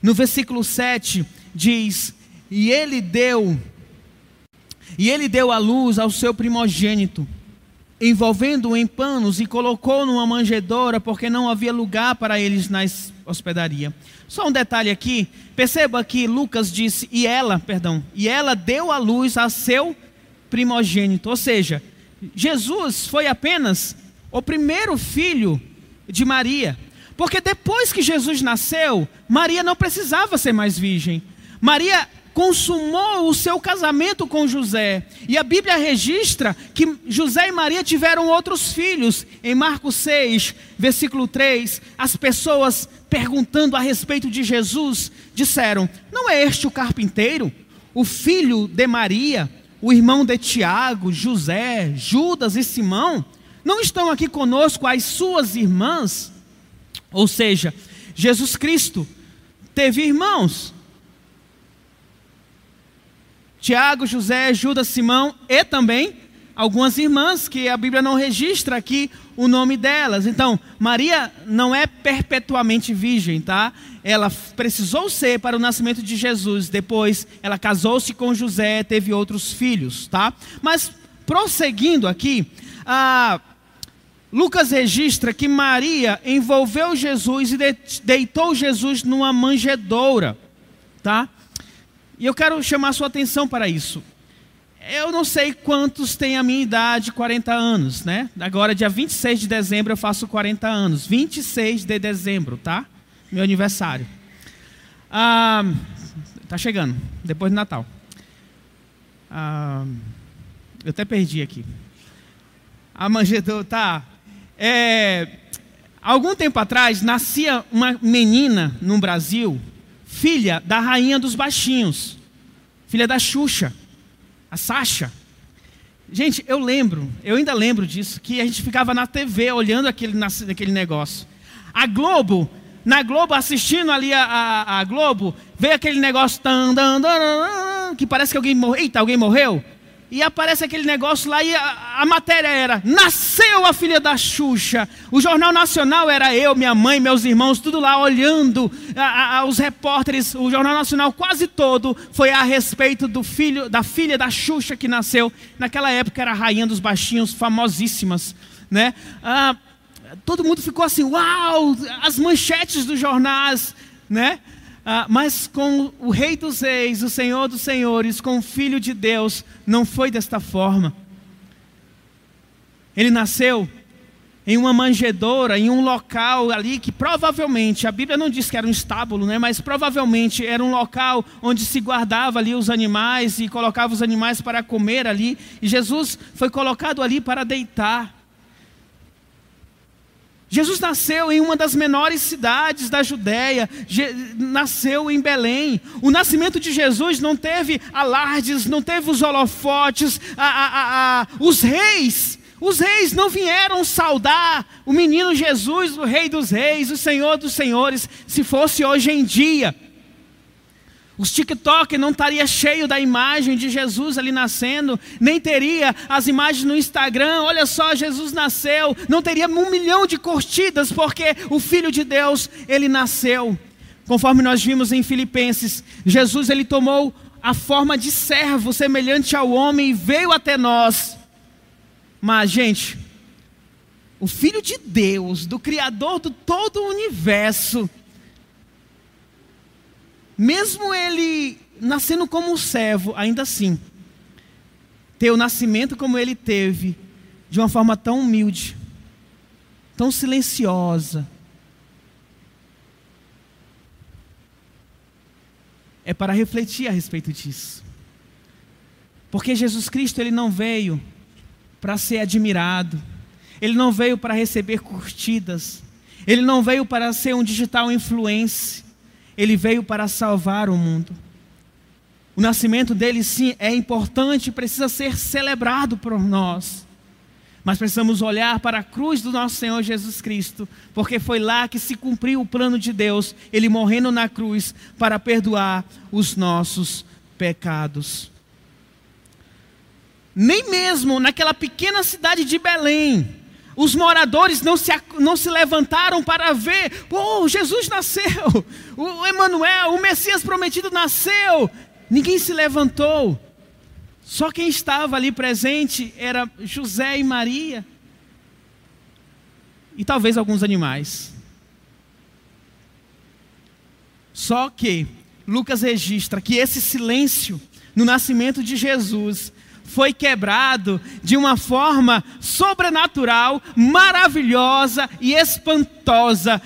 [0.00, 2.14] No versículo 7 diz:
[2.48, 3.58] E ele deu,
[4.96, 7.26] e ele deu a luz ao seu primogênito,
[8.00, 12.80] envolvendo-o em panos e colocou numa manjedoura, porque não havia lugar para eles na
[13.26, 13.92] hospedaria.
[14.28, 18.98] Só um detalhe aqui, perceba que Lucas disse, e ela, perdão, e ela deu a
[18.98, 19.96] luz a seu
[20.48, 21.82] primogênito, ou seja,
[22.36, 24.03] Jesus foi apenas
[24.34, 25.62] o primeiro filho
[26.08, 26.76] de Maria.
[27.16, 31.22] Porque depois que Jesus nasceu, Maria não precisava ser mais virgem.
[31.60, 35.06] Maria consumou o seu casamento com José.
[35.28, 39.24] E a Bíblia registra que José e Maria tiveram outros filhos.
[39.40, 46.42] Em Marcos 6, versículo 3, as pessoas perguntando a respeito de Jesus disseram: Não é
[46.42, 47.52] este o carpinteiro,
[47.94, 49.48] o filho de Maria,
[49.80, 53.24] o irmão de Tiago, José, Judas e Simão?
[53.64, 56.32] Não estão aqui conosco as suas irmãs?
[57.10, 57.72] Ou seja,
[58.14, 59.06] Jesus Cristo
[59.74, 60.74] teve irmãos.
[63.60, 66.16] Tiago, José, Judas, Simão e também
[66.54, 70.26] algumas irmãs que a Bíblia não registra aqui o nome delas.
[70.26, 73.72] Então, Maria não é perpetuamente virgem, tá?
[74.02, 76.68] Ela precisou ser para o nascimento de Jesus.
[76.68, 80.32] Depois, ela casou-se com José, teve outros filhos, tá?
[80.60, 80.92] Mas
[81.26, 82.46] prosseguindo aqui,
[82.84, 83.40] a
[84.34, 87.56] Lucas registra que Maria envolveu Jesus e
[88.02, 90.36] deitou Jesus numa manjedoura,
[91.04, 91.28] tá?
[92.18, 94.02] E eu quero chamar sua atenção para isso.
[94.90, 98.28] Eu não sei quantos têm a minha idade, 40 anos, né?
[98.40, 101.06] Agora, dia 26 de dezembro, eu faço 40 anos.
[101.06, 102.86] 26 de dezembro, tá?
[103.30, 104.04] Meu aniversário.
[105.08, 105.64] Ah,
[106.48, 107.86] tá chegando, depois do Natal.
[109.30, 109.86] Ah,
[110.84, 111.64] eu até perdi aqui.
[112.92, 114.02] A manjedoura, tá?
[114.66, 115.28] É,
[116.00, 119.60] algum tempo atrás, nascia uma menina no Brasil,
[120.06, 122.16] filha da rainha dos baixinhos,
[122.86, 123.74] filha da Xuxa,
[124.50, 125.12] a Sasha.
[126.10, 130.18] Gente, eu lembro, eu ainda lembro disso, que a gente ficava na TV olhando aquele,
[130.50, 131.26] aquele negócio.
[131.74, 132.48] A Globo,
[132.86, 136.40] na Globo, assistindo ali a, a, a Globo, veio aquele negócio
[137.98, 138.80] que parece que alguém morreu.
[138.82, 139.62] Eita, alguém morreu?
[140.14, 144.88] E aparece aquele negócio lá e a, a, matéria era: Nasceu a filha da Xuxa.
[145.10, 148.70] O Jornal Nacional era eu, minha mãe, meus irmãos, tudo lá olhando.
[148.94, 153.82] A, a, os repórteres, o Jornal Nacional quase todo foi a respeito do filho, da
[153.82, 155.32] filha da Xuxa que nasceu.
[155.58, 158.36] Naquela época era a rainha dos baixinhos, famosíssimas,
[158.70, 158.94] né?
[159.20, 159.56] Ah,
[160.24, 161.76] todo mundo ficou assim: Uau!
[162.02, 163.74] As manchetes dos jornais,
[164.08, 164.38] né?
[164.86, 168.92] Ah, mas com o Rei dos Reis, o Senhor dos Senhores, com o Filho de
[168.92, 170.94] Deus, não foi desta forma.
[172.94, 173.68] Ele nasceu
[174.46, 178.66] em uma manjedoura, em um local ali que provavelmente, a Bíblia não diz que era
[178.66, 183.48] um estábulo, né, mas provavelmente era um local onde se guardava ali os animais e
[183.48, 185.38] colocava os animais para comer ali.
[185.62, 188.13] E Jesus foi colocado ali para deitar.
[190.54, 193.68] Jesus nasceu em uma das menores cidades da Judéia,
[194.36, 195.80] nasceu em Belém.
[196.00, 201.60] O nascimento de Jesus não teve alardes, não teve os holofotes, a, a, a, os
[201.60, 202.38] reis.
[202.60, 207.52] Os reis não vieram saudar o menino Jesus, o Rei dos Reis, o Senhor dos
[207.52, 209.74] Senhores, se fosse hoje em dia.
[211.16, 216.64] Os TikTok não estaria cheio da imagem de Jesus ali nascendo, nem teria as imagens
[216.64, 221.92] no Instagram, olha só, Jesus nasceu, não teria um milhão de curtidas, porque o Filho
[221.92, 223.56] de Deus, ele nasceu.
[224.08, 229.90] Conforme nós vimos em Filipenses, Jesus ele tomou a forma de servo, semelhante ao homem,
[229.90, 231.16] e veio até nós.
[232.20, 232.98] Mas, gente,
[234.18, 237.88] o Filho de Deus, do Criador de todo o universo,
[240.36, 243.78] mesmo ele nascendo como um servo, ainda assim,
[245.18, 246.96] ter o nascimento como ele teve,
[247.50, 248.76] de uma forma tão humilde,
[249.96, 251.26] tão silenciosa,
[256.04, 257.82] é para refletir a respeito disso.
[259.30, 261.00] Porque Jesus Cristo ele não veio
[261.80, 263.00] para ser admirado,
[263.60, 265.82] ele não veio para receber curtidas,
[266.26, 268.84] ele não veio para ser um digital influencer,
[269.36, 271.12] ele veio para salvar o mundo.
[272.36, 276.84] O nascimento dele, sim, é importante, precisa ser celebrado por nós.
[277.62, 281.78] Mas precisamos olhar para a cruz do nosso Senhor Jesus Cristo, porque foi lá que
[281.78, 287.04] se cumpriu o plano de Deus, ele morrendo na cruz para perdoar os nossos
[287.38, 288.30] pecados.
[290.34, 293.43] Nem mesmo naquela pequena cidade de Belém,
[293.76, 298.64] os moradores não se, não se levantaram para ver, oh, Jesus nasceu,
[298.96, 301.70] o Emanuel, o Messias prometido nasceu.
[302.08, 303.40] Ninguém se levantou.
[304.22, 307.84] Só quem estava ali presente era José e Maria.
[309.96, 311.32] E talvez alguns animais.
[314.32, 315.06] Só que
[315.46, 317.60] Lucas registra que esse silêncio
[317.94, 319.52] no nascimento de Jesus
[319.84, 326.60] foi quebrado de uma forma sobrenatural, maravilhosa e espantosa.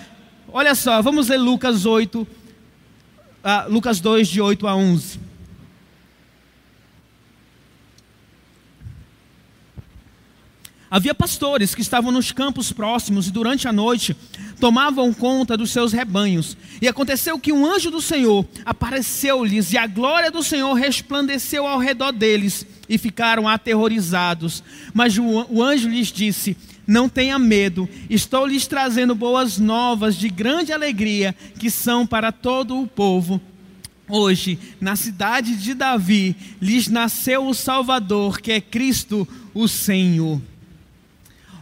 [0.51, 2.27] Olha só, vamos ler Lucas 8, uh,
[3.69, 5.29] Lucas 2, de 8 a 11.
[10.91, 14.17] Havia pastores que estavam nos campos próximos e durante a noite
[14.59, 16.57] tomavam conta dos seus rebanhos.
[16.81, 21.79] E aconteceu que um anjo do Senhor apareceu-lhes e a glória do Senhor resplandeceu ao
[21.79, 24.63] redor deles e ficaram aterrorizados.
[24.95, 30.73] Mas o, anjo lhes disse: Não tenha medo, estou lhes trazendo boas novas de grande
[30.73, 33.41] alegria que são para todo o povo.
[34.09, 40.41] Hoje, na cidade de Davi, lhes nasceu o Salvador, que é Cristo, o Senhor.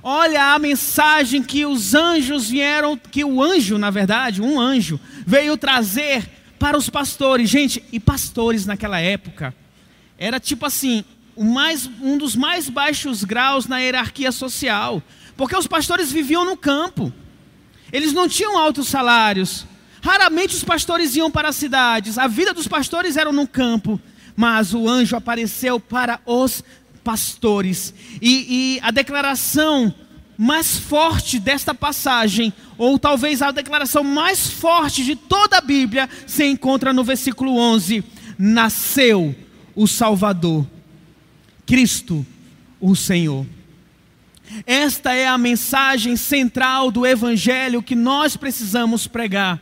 [0.00, 5.56] Olha a mensagem que os anjos vieram, que o anjo, na verdade, um anjo, veio
[5.56, 7.50] trazer para os pastores.
[7.50, 9.52] Gente, e pastores naquela época
[10.18, 11.04] era tipo assim,
[11.44, 15.02] mais, um dos mais baixos graus na hierarquia social,
[15.36, 17.12] porque os pastores viviam no campo.
[17.92, 19.66] Eles não tinham altos salários.
[20.02, 22.18] Raramente os pastores iam para as cidades.
[22.18, 24.00] A vida dos pastores era no campo.
[24.34, 26.62] Mas o anjo apareceu para os
[27.02, 27.94] pastores.
[28.20, 29.94] E, e a declaração
[30.36, 36.44] mais forte desta passagem, ou talvez a declaração mais forte de toda a Bíblia, se
[36.44, 38.04] encontra no versículo 11:
[38.38, 39.34] Nasceu
[39.74, 40.66] o Salvador,
[41.66, 42.24] Cristo,
[42.80, 43.44] o Senhor.
[44.64, 49.60] Esta é a mensagem central do Evangelho que nós precisamos pregar.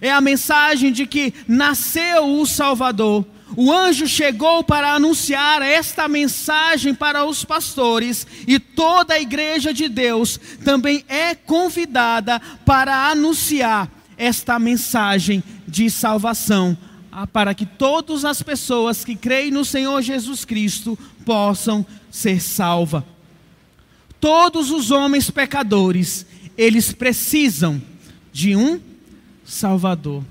[0.00, 6.94] É a mensagem de que nasceu o Salvador, o anjo chegou para anunciar esta mensagem
[6.94, 14.58] para os pastores, e toda a igreja de Deus também é convidada para anunciar esta
[14.58, 16.76] mensagem de salvação,
[17.32, 23.02] para que todas as pessoas que creem no Senhor Jesus Cristo possam ser salvas.
[24.20, 27.80] Todos os homens pecadores, eles precisam
[28.32, 28.80] de um
[29.44, 30.22] Salvador.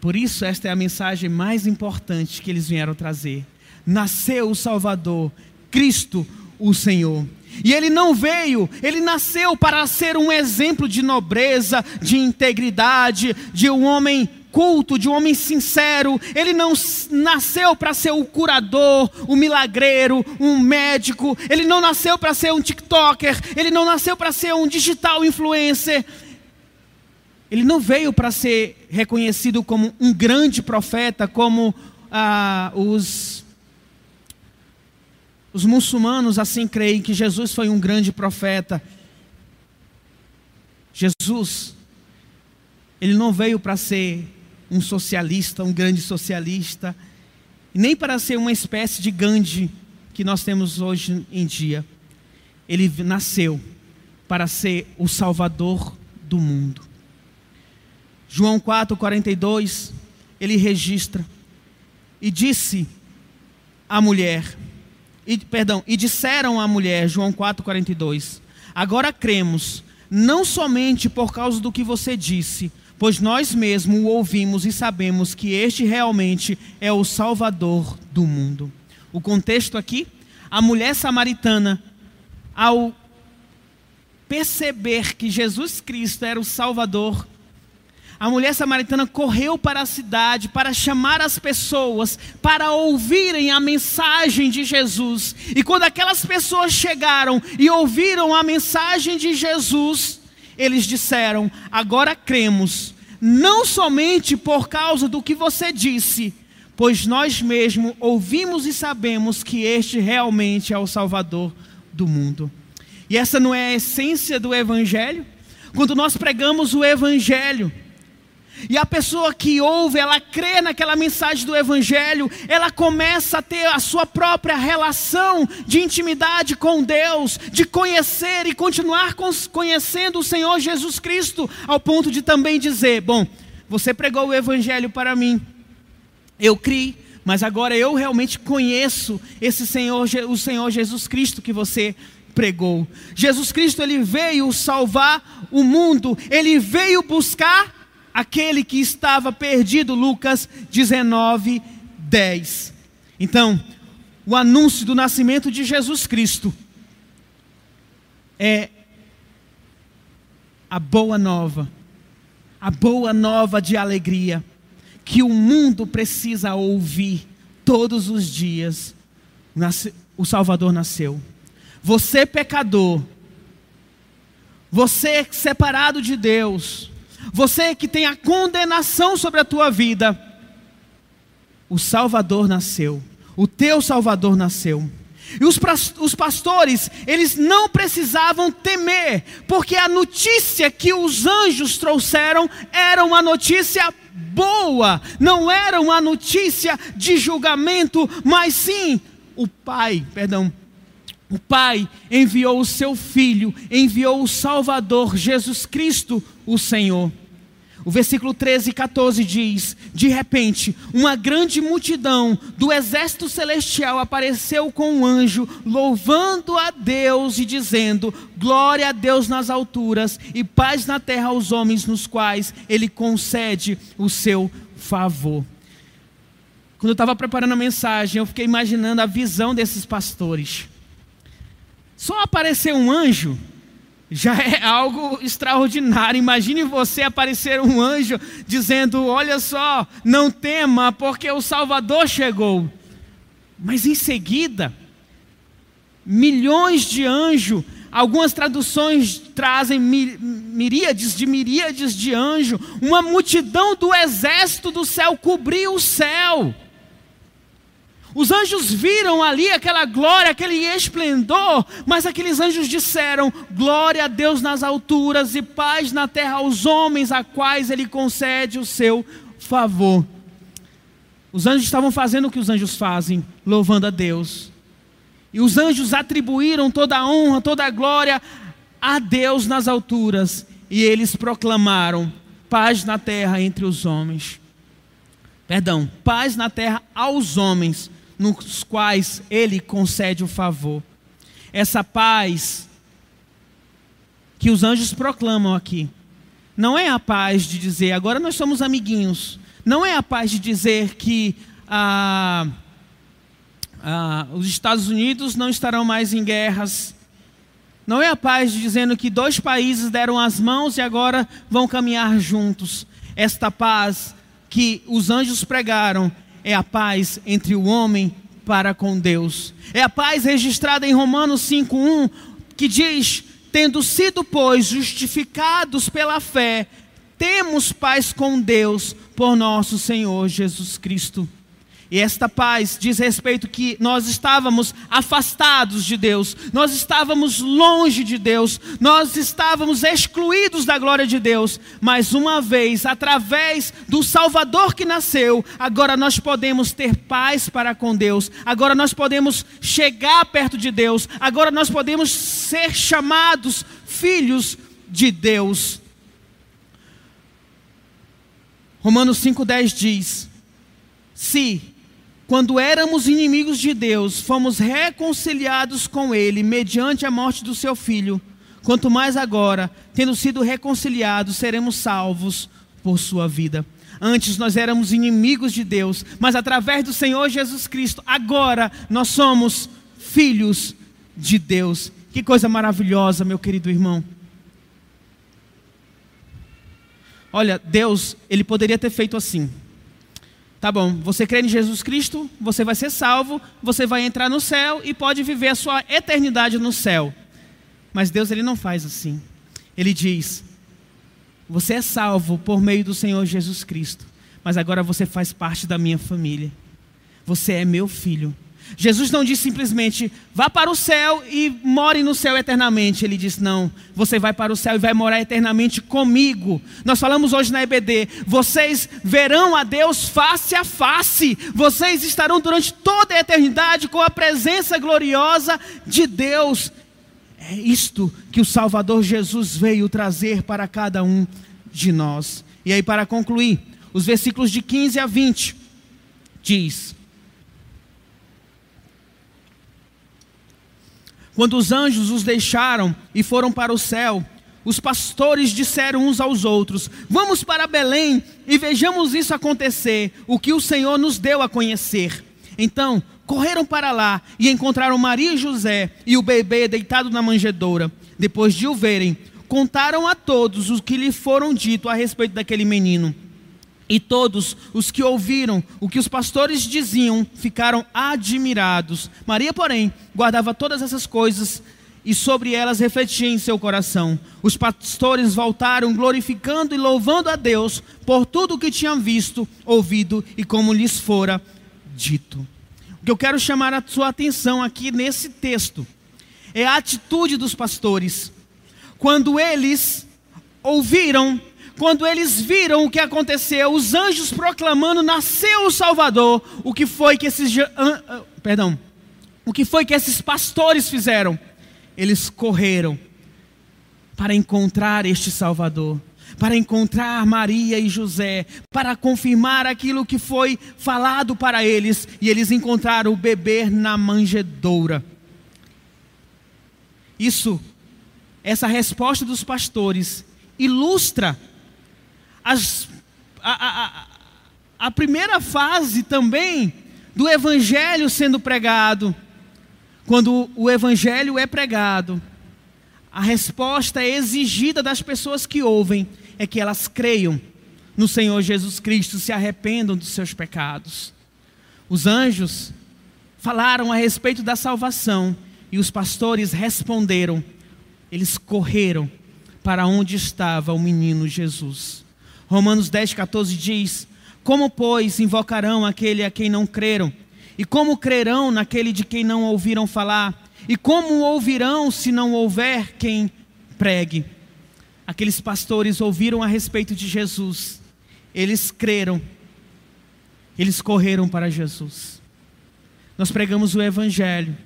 [0.00, 3.44] Por isso, esta é a mensagem mais importante que eles vieram trazer.
[3.84, 5.32] Nasceu o Salvador,
[5.70, 6.26] Cristo,
[6.58, 7.26] o Senhor.
[7.64, 13.70] E ele não veio, ele nasceu para ser um exemplo de nobreza, de integridade, de
[13.70, 16.18] um homem culto, de um homem sincero.
[16.34, 16.72] Ele não
[17.10, 21.36] nasceu para ser o curador, o milagreiro, um médico.
[21.50, 23.38] Ele não nasceu para ser um TikToker.
[23.54, 26.06] Ele não nasceu para ser um digital influencer.
[27.50, 31.74] Ele não veio para ser reconhecido como um grande profeta, como
[32.10, 33.44] ah, os,
[35.52, 38.82] os muçulmanos assim creem que Jesus foi um grande profeta.
[40.94, 41.76] Jesus,
[42.98, 44.26] ele não veio para ser
[44.70, 46.94] um socialista, um grande socialista,
[47.72, 49.70] nem para ser uma espécie de Gandhi
[50.14, 51.84] que nós temos hoje em dia.
[52.68, 53.60] Ele nasceu
[54.26, 56.82] para ser o salvador do mundo.
[58.28, 59.92] João 4, 42,
[60.40, 61.24] ele registra.
[62.20, 62.88] E disse
[63.88, 64.56] a mulher,
[65.26, 68.40] e, perdão, e disseram à mulher, João 4, 42,
[68.74, 74.64] agora cremos, não somente por causa do que você disse, pois nós mesmos o ouvimos
[74.64, 78.72] e sabemos que este realmente é o Salvador do mundo.
[79.12, 80.06] O contexto aqui,
[80.50, 81.82] a mulher samaritana,
[82.54, 82.94] ao
[84.28, 87.26] perceber que Jesus Cristo era o Salvador,
[88.18, 94.50] a mulher samaritana correu para a cidade para chamar as pessoas para ouvirem a mensagem
[94.50, 95.36] de Jesus.
[95.54, 100.20] E quando aquelas pessoas chegaram e ouviram a mensagem de Jesus,
[100.58, 106.32] eles disseram: Agora cremos, não somente por causa do que você disse,
[106.76, 111.52] pois nós mesmos ouvimos e sabemos que este realmente é o Salvador
[111.92, 112.50] do mundo.
[113.08, 115.24] E essa não é a essência do Evangelho?
[115.74, 117.72] Quando nós pregamos o Evangelho,
[118.68, 123.66] e a pessoa que ouve, ela crê naquela mensagem do Evangelho, ela começa a ter
[123.66, 129.14] a sua própria relação de intimidade com Deus, de conhecer e continuar
[129.52, 133.26] conhecendo o Senhor Jesus Cristo, ao ponto de também dizer: Bom,
[133.68, 135.40] você pregou o Evangelho para mim,
[136.40, 141.94] eu criei, mas agora eu realmente conheço esse Senhor, o Senhor Jesus Cristo que você
[142.34, 142.86] pregou.
[143.14, 147.75] Jesus Cristo ele veio salvar o mundo, ele veio buscar
[148.16, 151.60] aquele que estava perdido, Lucas 19,
[151.98, 152.72] 10.
[153.20, 153.62] Então,
[154.24, 156.50] o anúncio do nascimento de Jesus Cristo
[158.38, 158.70] é
[160.70, 161.70] a boa nova,
[162.58, 164.42] a boa nova de alegria,
[165.04, 167.28] que o mundo precisa ouvir
[167.66, 168.94] todos os dias.
[170.16, 171.20] O Salvador nasceu.
[171.82, 173.02] Você, pecador,
[174.72, 176.90] você separado de Deus,
[177.32, 180.18] você que tem a condenação sobre a tua vida,
[181.68, 183.02] o Salvador nasceu,
[183.36, 184.88] o teu Salvador nasceu.
[185.40, 185.58] E os,
[185.98, 193.20] os pastores, eles não precisavam temer, porque a notícia que os anjos trouxeram era uma
[193.20, 199.00] notícia boa, não era uma notícia de julgamento, mas sim
[199.34, 200.52] o Pai, perdão,
[201.28, 207.10] o Pai enviou o seu Filho, enviou o Salvador, Jesus Cristo, o Senhor.
[207.84, 214.72] O versículo 13 e 14 diz: De repente, uma grande multidão do exército celestial apareceu
[214.72, 220.84] com um anjo, louvando a Deus e dizendo: Glória a Deus nas alturas e paz
[220.86, 225.44] na terra aos homens nos quais Ele concede o seu favor.
[226.78, 230.68] Quando eu estava preparando a mensagem, eu fiquei imaginando a visão desses pastores.
[231.96, 233.38] Só aparecer um anjo
[234.10, 236.18] já é algo extraordinário.
[236.18, 242.70] Imagine você aparecer um anjo dizendo: Olha só, não tema, porque o Salvador chegou.
[243.58, 244.72] Mas em seguida,
[246.04, 254.70] milhões de anjos, algumas traduções trazem miríades de miríades de anjos, uma multidão do exército
[254.70, 256.54] do céu cobriu o céu.
[258.16, 264.40] Os anjos viram ali aquela glória, aquele esplendor, mas aqueles anjos disseram: Glória a Deus
[264.40, 269.04] nas alturas e paz na terra aos homens a quais Ele concede o seu
[269.38, 270.02] favor.
[271.30, 274.50] Os anjos estavam fazendo o que os anjos fazem, louvando a Deus.
[275.30, 278.22] E os anjos atribuíram toda a honra, toda a glória
[278.80, 280.46] a Deus nas alturas.
[280.70, 282.10] E eles proclamaram
[282.48, 284.40] paz na terra entre os homens.
[285.46, 290.82] Perdão, paz na terra aos homens nos quais Ele concede o favor.
[291.52, 292.68] Essa paz
[294.38, 295.88] que os anjos proclamam aqui,
[296.56, 299.38] não é a paz de dizer, agora nós somos amiguinhos.
[299.64, 301.34] Não é a paz de dizer que
[301.68, 302.46] ah,
[303.82, 306.94] ah, os Estados Unidos não estarão mais em guerras.
[307.86, 311.68] Não é a paz de dizendo que dois países deram as mãos e agora vão
[311.68, 312.86] caminhar juntos.
[313.14, 314.14] Esta paz
[314.48, 316.10] que os anjos pregaram
[316.46, 319.52] é a paz entre o homem para com Deus.
[319.74, 322.08] É a paz registrada em Romanos 5:1
[322.56, 326.68] que diz: "Tendo sido, pois, justificados pela fé,
[327.18, 331.28] temos paz com Deus por nosso Senhor Jesus Cristo."
[331.88, 338.18] E esta paz diz respeito que nós estávamos afastados de Deus, nós estávamos longe de
[338.18, 344.84] Deus, nós estávamos excluídos da glória de Deus, mas uma vez, através do Salvador que
[344.84, 350.72] nasceu, agora nós podemos ter paz para com Deus, agora nós podemos chegar perto de
[350.72, 354.58] Deus, agora nós podemos ser chamados filhos
[354.88, 355.80] de Deus.
[358.80, 360.28] Romanos 5,10 diz:
[361.14, 361.75] Se
[362.26, 368.20] quando éramos inimigos de Deus, fomos reconciliados com Ele mediante a morte do Seu Filho.
[368.64, 372.50] Quanto mais agora, tendo sido reconciliados, seremos salvos
[372.82, 373.64] por Sua vida.
[374.00, 379.70] Antes nós éramos inimigos de Deus, mas através do Senhor Jesus Cristo, agora nós somos
[379.96, 380.74] filhos
[381.16, 381.92] de Deus.
[382.12, 384.02] Que coisa maravilhosa, meu querido irmão.
[387.32, 389.48] Olha, Deus, Ele poderia ter feito assim.
[390.60, 394.40] Tá bom, você crê em Jesus Cristo, você vai ser salvo, você vai entrar no
[394.40, 397.14] céu e pode viver a sua eternidade no céu.
[397.92, 399.20] Mas Deus ele não faz assim.
[399.76, 400.42] Ele diz:
[401.48, 404.06] Você é salvo por meio do Senhor Jesus Cristo,
[404.42, 406.50] mas agora você faz parte da minha família.
[407.24, 408.34] Você é meu filho.
[408.76, 413.04] Jesus não disse simplesmente, vá para o céu e more no céu eternamente.
[413.04, 416.60] Ele disse, não, você vai para o céu e vai morar eternamente comigo.
[416.84, 421.38] Nós falamos hoje na EBD, vocês verão a Deus face a face.
[421.54, 426.72] Vocês estarão durante toda a eternidade com a presença gloriosa de Deus.
[427.38, 431.26] É isto que o Salvador Jesus veio trazer para cada um
[431.72, 432.44] de nós.
[432.64, 433.60] E aí, para concluir,
[433.92, 435.56] os versículos de 15 a 20
[436.42, 436.95] diz.
[441.36, 444.24] Quando os anjos os deixaram e foram para o céu,
[444.64, 450.54] os pastores disseram uns aos outros: Vamos para Belém e vejamos isso acontecer, o que
[450.54, 452.24] o Senhor nos deu a conhecer.
[452.56, 457.92] Então, correram para lá e encontraram Maria e José e o bebê deitado na manjedoura.
[458.18, 459.14] Depois de o verem,
[459.46, 463.14] contaram a todos o que lhe foram dito a respeito daquele menino.
[463.88, 469.10] E todos os que ouviram o que os pastores diziam ficaram admirados.
[469.26, 471.62] Maria, porém, guardava todas essas coisas
[472.06, 474.18] e sobre elas refletia em seu coração.
[474.40, 480.24] Os pastores voltaram glorificando e louvando a Deus por tudo o que tinham visto, ouvido
[480.36, 481.42] e como lhes fora
[481.96, 482.46] dito.
[483.02, 485.84] O que eu quero chamar a sua atenção aqui nesse texto
[486.54, 488.32] é a atitude dos pastores.
[488.98, 490.06] Quando eles
[490.62, 491.40] ouviram
[491.78, 497.16] quando eles viram o que aconteceu, os anjos proclamando nasceu o Salvador, o que foi
[497.18, 497.54] que esses
[498.42, 498.78] perdão,
[499.44, 501.38] o que foi que esses pastores fizeram?
[501.96, 502.98] Eles correram
[504.16, 506.00] para encontrar este Salvador,
[506.38, 512.50] para encontrar Maria e José, para confirmar aquilo que foi falado para eles, e eles
[512.50, 515.04] encontraram o bebê na manjedoura.
[517.18, 517.60] Isso,
[518.42, 520.24] essa resposta dos pastores,
[520.58, 521.38] ilustra
[522.46, 522.88] as,
[523.42, 524.06] a, a,
[524.78, 526.72] a primeira fase também
[527.12, 529.12] do evangelho sendo pregado.
[530.06, 532.22] Quando o evangelho é pregado,
[533.10, 537.40] a resposta exigida das pessoas que ouvem é que elas creiam
[537.96, 541.12] no Senhor Jesus Cristo, se arrependam dos seus pecados.
[541.88, 542.72] Os anjos
[543.38, 545.36] falaram a respeito da salvação
[545.72, 547.42] e os pastores responderam.
[548.12, 549.10] Eles correram
[549.64, 552.05] para onde estava o menino Jesus.
[552.48, 554.08] Romanos 10, 14 diz:
[554.42, 557.12] Como, pois, invocarão aquele a quem não creram?
[557.58, 560.44] E como crerão naquele de quem não ouviram falar?
[560.68, 563.30] E como ouvirão se não houver quem
[563.78, 564.24] pregue?
[565.06, 567.80] Aqueles pastores ouviram a respeito de Jesus,
[568.34, 569.22] eles creram,
[570.58, 572.20] eles correram para Jesus.
[573.16, 574.56] Nós pregamos o Evangelho,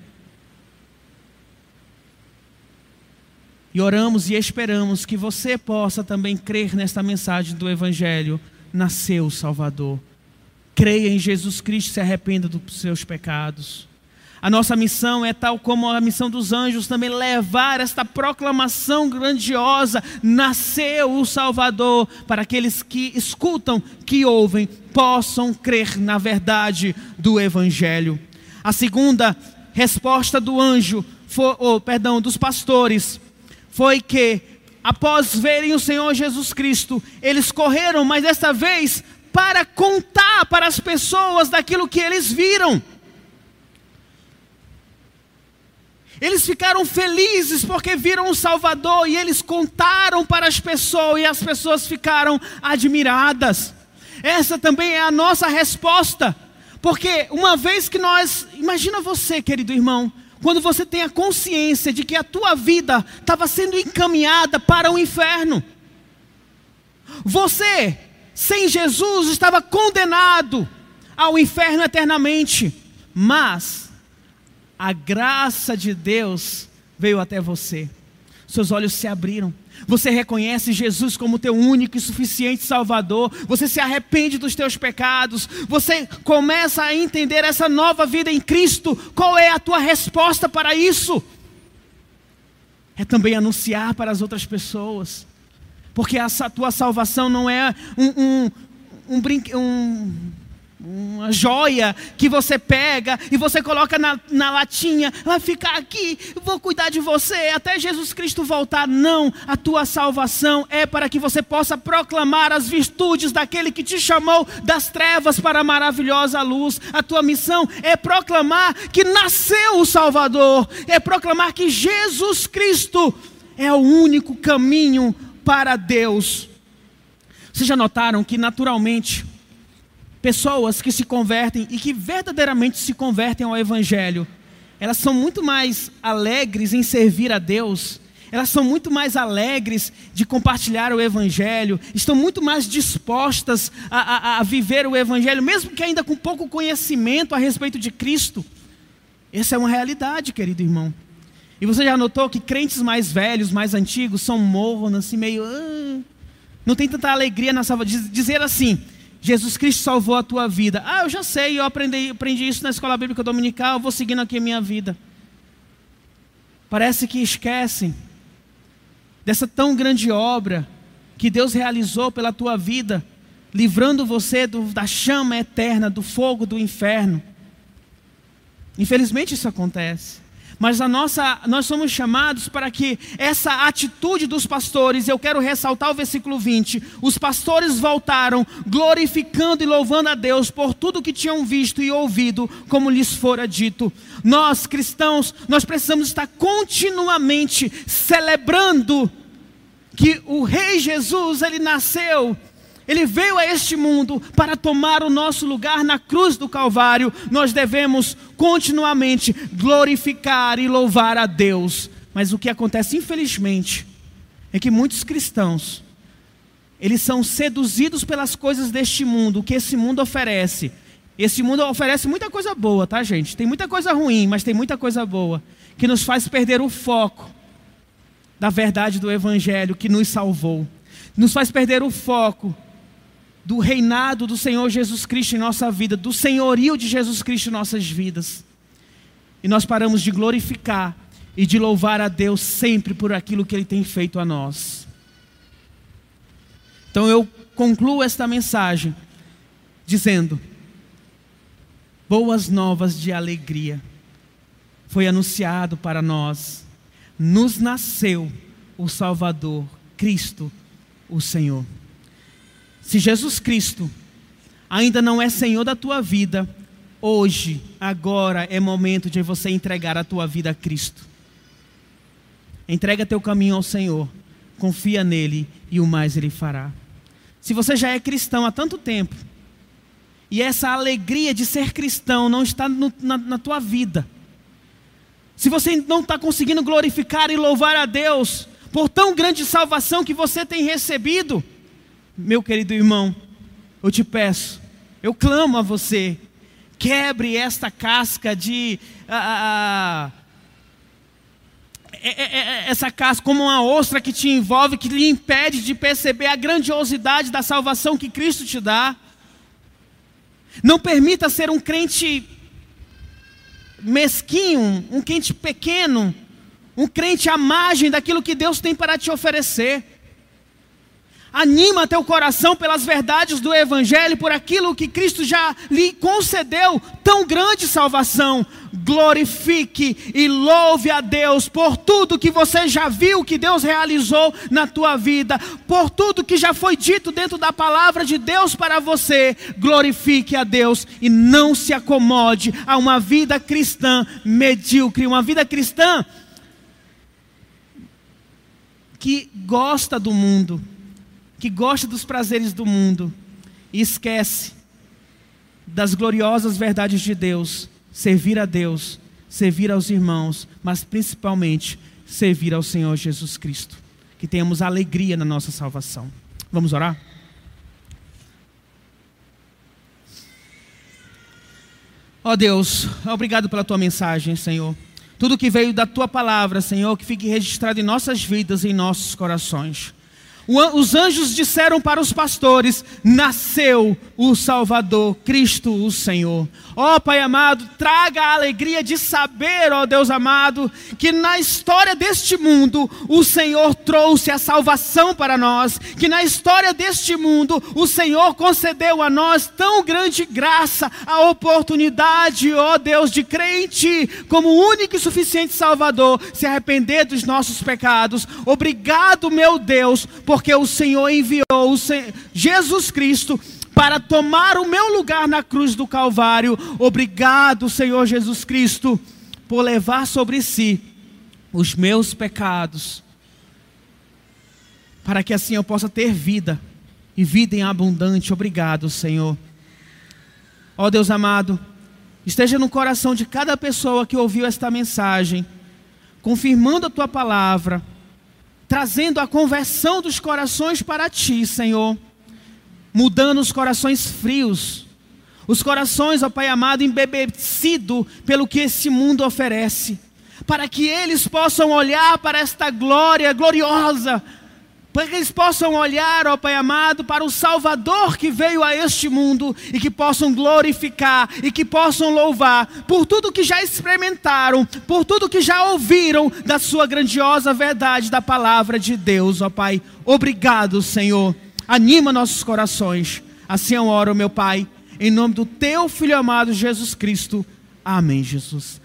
[3.72, 8.40] E oramos e esperamos que você possa também crer nesta mensagem do Evangelho.
[8.72, 9.98] Nasceu o Salvador.
[10.74, 13.88] Creia em Jesus Cristo e se arrependa dos seus pecados.
[14.42, 20.02] A nossa missão é tal como a missão dos anjos também levar esta proclamação grandiosa:
[20.22, 28.18] nasceu o Salvador, para aqueles que escutam, que ouvem, possam crer na verdade do Evangelho.
[28.64, 29.36] A segunda
[29.72, 33.20] resposta do anjo, foi, oh, perdão, dos pastores,
[33.70, 34.40] foi que,
[34.82, 39.02] após verem o Senhor Jesus Cristo, eles correram, mas desta vez
[39.32, 42.82] para contar para as pessoas daquilo que eles viram.
[46.20, 51.42] Eles ficaram felizes porque viram o Salvador e eles contaram para as pessoas e as
[51.42, 53.72] pessoas ficaram admiradas.
[54.22, 56.36] Essa também é a nossa resposta,
[56.82, 60.12] porque uma vez que nós, imagina você, querido irmão,
[60.42, 64.98] quando você tem a consciência de que a tua vida estava sendo encaminhada para o
[64.98, 65.62] inferno.
[67.24, 67.98] Você,
[68.34, 70.68] sem Jesus, estava condenado
[71.16, 72.74] ao inferno eternamente.
[73.14, 73.90] Mas
[74.78, 76.68] a graça de Deus
[76.98, 77.88] veio até você.
[78.46, 79.52] Seus olhos se abriram
[79.86, 83.32] você reconhece Jesus como teu único e suficiente Salvador.
[83.46, 85.48] Você se arrepende dos teus pecados.
[85.68, 88.96] Você começa a entender essa nova vida em Cristo.
[89.14, 91.22] Qual é a tua resposta para isso?
[92.96, 95.26] É também anunciar para as outras pessoas.
[95.94, 98.50] Porque a tua salvação não é um, um,
[99.08, 99.20] um,
[99.56, 100.29] um
[100.82, 106.58] uma joia que você pega e você coloca na, na latinha, vai ficar aqui, vou
[106.58, 108.88] cuidar de você até Jesus Cristo voltar.
[108.88, 114.00] Não, a tua salvação é para que você possa proclamar as virtudes daquele que te
[114.00, 116.80] chamou das trevas para a maravilhosa luz.
[116.92, 123.12] A tua missão é proclamar que nasceu o Salvador, é proclamar que Jesus Cristo
[123.58, 125.14] é o único caminho
[125.44, 126.48] para Deus.
[127.52, 129.26] Vocês já notaram que naturalmente
[130.22, 134.26] pessoas que se convertem e que verdadeiramente se convertem ao Evangelho,
[134.78, 138.00] elas são muito mais alegres em servir a Deus,
[138.32, 144.38] elas são muito mais alegres de compartilhar o Evangelho, estão muito mais dispostas a, a,
[144.38, 148.44] a viver o Evangelho, mesmo que ainda com pouco conhecimento a respeito de Cristo.
[149.32, 150.92] Essa é uma realidade, querido irmão.
[151.60, 155.44] E você já notou que crentes mais velhos, mais antigos, são mornos, assim, meio.
[155.44, 156.00] Ah,
[156.64, 158.00] não tem tanta alegria na salvação.
[158.10, 158.80] Dizer assim,
[159.20, 160.82] Jesus Cristo salvou a tua vida.
[160.86, 164.20] Ah, eu já sei, eu aprendi, aprendi isso na escola bíblica dominical, eu vou seguindo
[164.20, 164.96] aqui a minha vida.
[166.70, 167.94] Parece que esquecem
[169.24, 170.66] dessa tão grande obra
[171.18, 173.04] que Deus realizou pela tua vida,
[173.52, 177.22] livrando você do, da chama eterna, do fogo do inferno.
[178.78, 180.20] Infelizmente isso acontece.
[180.60, 185.90] Mas a nossa, nós somos chamados para que essa atitude dos pastores, eu quero ressaltar
[185.90, 191.46] o versículo 20: os pastores voltaram glorificando e louvando a Deus por tudo que tinham
[191.46, 193.90] visto e ouvido, como lhes fora dito.
[194.22, 199.10] Nós cristãos, nós precisamos estar continuamente celebrando
[199.96, 202.36] que o Rei Jesus, ele nasceu
[202.90, 207.12] ele veio a este mundo para tomar o nosso lugar na cruz do Calvário.
[207.30, 211.90] Nós devemos continuamente glorificar e louvar a Deus.
[212.14, 213.86] Mas o que acontece, infelizmente,
[214.50, 215.84] é que muitos cristãos,
[216.80, 220.72] eles são seduzidos pelas coisas deste mundo, que esse mundo oferece.
[221.18, 223.36] Esse mundo oferece muita coisa boa, tá, gente?
[223.36, 225.42] Tem muita coisa ruim, mas tem muita coisa boa,
[225.76, 227.30] que nos faz perder o foco
[228.40, 230.66] da verdade do Evangelho que nos salvou,
[231.14, 232.56] nos faz perder o foco
[233.44, 237.52] do reinado do Senhor Jesus Cristo em nossa vida, do senhorio de Jesus Cristo em
[237.52, 238.44] nossas vidas.
[239.42, 240.96] E nós paramos de glorificar
[241.36, 244.86] e de louvar a Deus sempre por aquilo que Ele tem feito a nós.
[246.90, 248.94] Então eu concluo esta mensagem
[249.86, 250.40] dizendo:
[252.08, 253.80] boas novas de alegria
[254.88, 256.66] foi anunciado para nós,
[257.18, 258.30] nos nasceu
[258.76, 259.64] o Salvador,
[259.96, 260.50] Cristo,
[261.08, 261.64] o Senhor.
[262.82, 263.90] Se Jesus Cristo
[264.68, 266.48] ainda não é Senhor da tua vida,
[267.00, 271.08] hoje, agora é momento de você entregar a tua vida a Cristo.
[272.68, 274.08] Entrega teu caminho ao Senhor,
[274.58, 276.70] confia nele e o mais ele fará.
[277.40, 279.16] Se você já é cristão há tanto tempo,
[280.30, 284.06] e essa alegria de ser cristão não está no, na, na tua vida,
[285.34, 290.12] se você não está conseguindo glorificar e louvar a Deus por tão grande salvação que
[290.12, 291.42] você tem recebido,
[292.20, 293.14] meu querido irmão,
[293.82, 294.60] eu te peço,
[295.02, 296.18] eu clamo a você,
[296.78, 298.78] quebre esta casca de.
[299.08, 300.10] Ah,
[302.66, 307.30] essa casca como uma ostra que te envolve, que lhe impede de perceber a grandiosidade
[307.30, 308.96] da salvação que Cristo te dá.
[310.62, 312.26] Não permita ser um crente
[313.80, 316.14] mesquinho, um crente pequeno,
[316.76, 319.99] um crente à margem daquilo que Deus tem para te oferecer.
[321.32, 327.24] Anima teu coração pelas verdades do Evangelho, por aquilo que Cristo já lhe concedeu, tão
[327.24, 328.44] grande salvação.
[328.84, 334.66] Glorifique e louve a Deus por tudo que você já viu que Deus realizou na
[334.66, 339.36] tua vida, por tudo que já foi dito dentro da palavra de Deus para você.
[339.56, 346.04] Glorifique a Deus e não se acomode a uma vida cristã medíocre, uma vida cristã
[348.98, 350.60] que gosta do mundo
[351.40, 353.12] que gosta dos prazeres do mundo
[353.72, 354.52] e esquece
[355.66, 362.62] das gloriosas verdades de Deus, servir a Deus, servir aos irmãos, mas principalmente servir ao
[362.62, 363.78] Senhor Jesus Cristo.
[364.18, 366.12] Que tenhamos alegria na nossa salvação.
[366.52, 367.00] Vamos orar?
[372.22, 374.76] Ó oh Deus, obrigado pela tua mensagem, Senhor.
[375.18, 378.74] Tudo que veio da tua palavra, Senhor, que fique registrado em nossas vidas e em
[378.74, 379.94] nossos corações.
[380.74, 386.48] Os anjos disseram para os pastores: Nasceu o Salvador, Cristo o Senhor.
[386.76, 391.38] Ó oh, Pai amado, traga a alegria de saber, ó oh Deus amado, que na
[391.38, 397.62] história deste mundo o Senhor trouxe a salvação para nós, que na história deste mundo
[397.74, 404.08] o Senhor concedeu a nós tão grande graça, a oportunidade, ó oh Deus, de crente
[404.28, 408.26] como único e suficiente Salvador, se arrepender dos nossos pecados.
[408.46, 410.06] Obrigado, meu Deus,
[410.40, 413.38] porque o Senhor enviou o Senhor, Jesus Cristo
[413.74, 416.58] para tomar o meu lugar na cruz do Calvário.
[416.78, 418.98] Obrigado, Senhor Jesus Cristo,
[419.46, 420.80] por levar sobre si
[421.52, 423.04] os meus pecados,
[425.04, 426.58] para que assim eu possa ter vida
[427.14, 428.32] e vida em abundante.
[428.32, 429.36] Obrigado, Senhor.
[430.74, 431.60] Ó oh, Deus amado,
[432.24, 435.44] esteja no coração de cada pessoa que ouviu esta mensagem,
[436.22, 437.82] confirmando a tua palavra,
[438.70, 441.98] trazendo a conversão dos corações para ti, Senhor.
[442.94, 444.86] Mudando os corações frios,
[445.48, 449.98] os corações, ó Pai amado, embebecido pelo que esse mundo oferece,
[450.46, 454.22] para que eles possam olhar para esta glória gloriosa,
[454.92, 459.08] para que eles possam olhar, ó Pai amado, para o Salvador que veio a este
[459.08, 465.04] mundo e que possam glorificar e que possam louvar por tudo que já experimentaram, por
[465.04, 469.80] tudo que já ouviram da Sua grandiosa verdade da palavra de Deus, ó Pai.
[470.04, 471.34] Obrigado, Senhor
[471.70, 473.22] anima nossos corações.
[473.48, 474.66] Assim eu oro, meu Pai,
[474.98, 477.46] em nome do Teu Filho amado Jesus Cristo.
[477.84, 478.79] Amém, Jesus.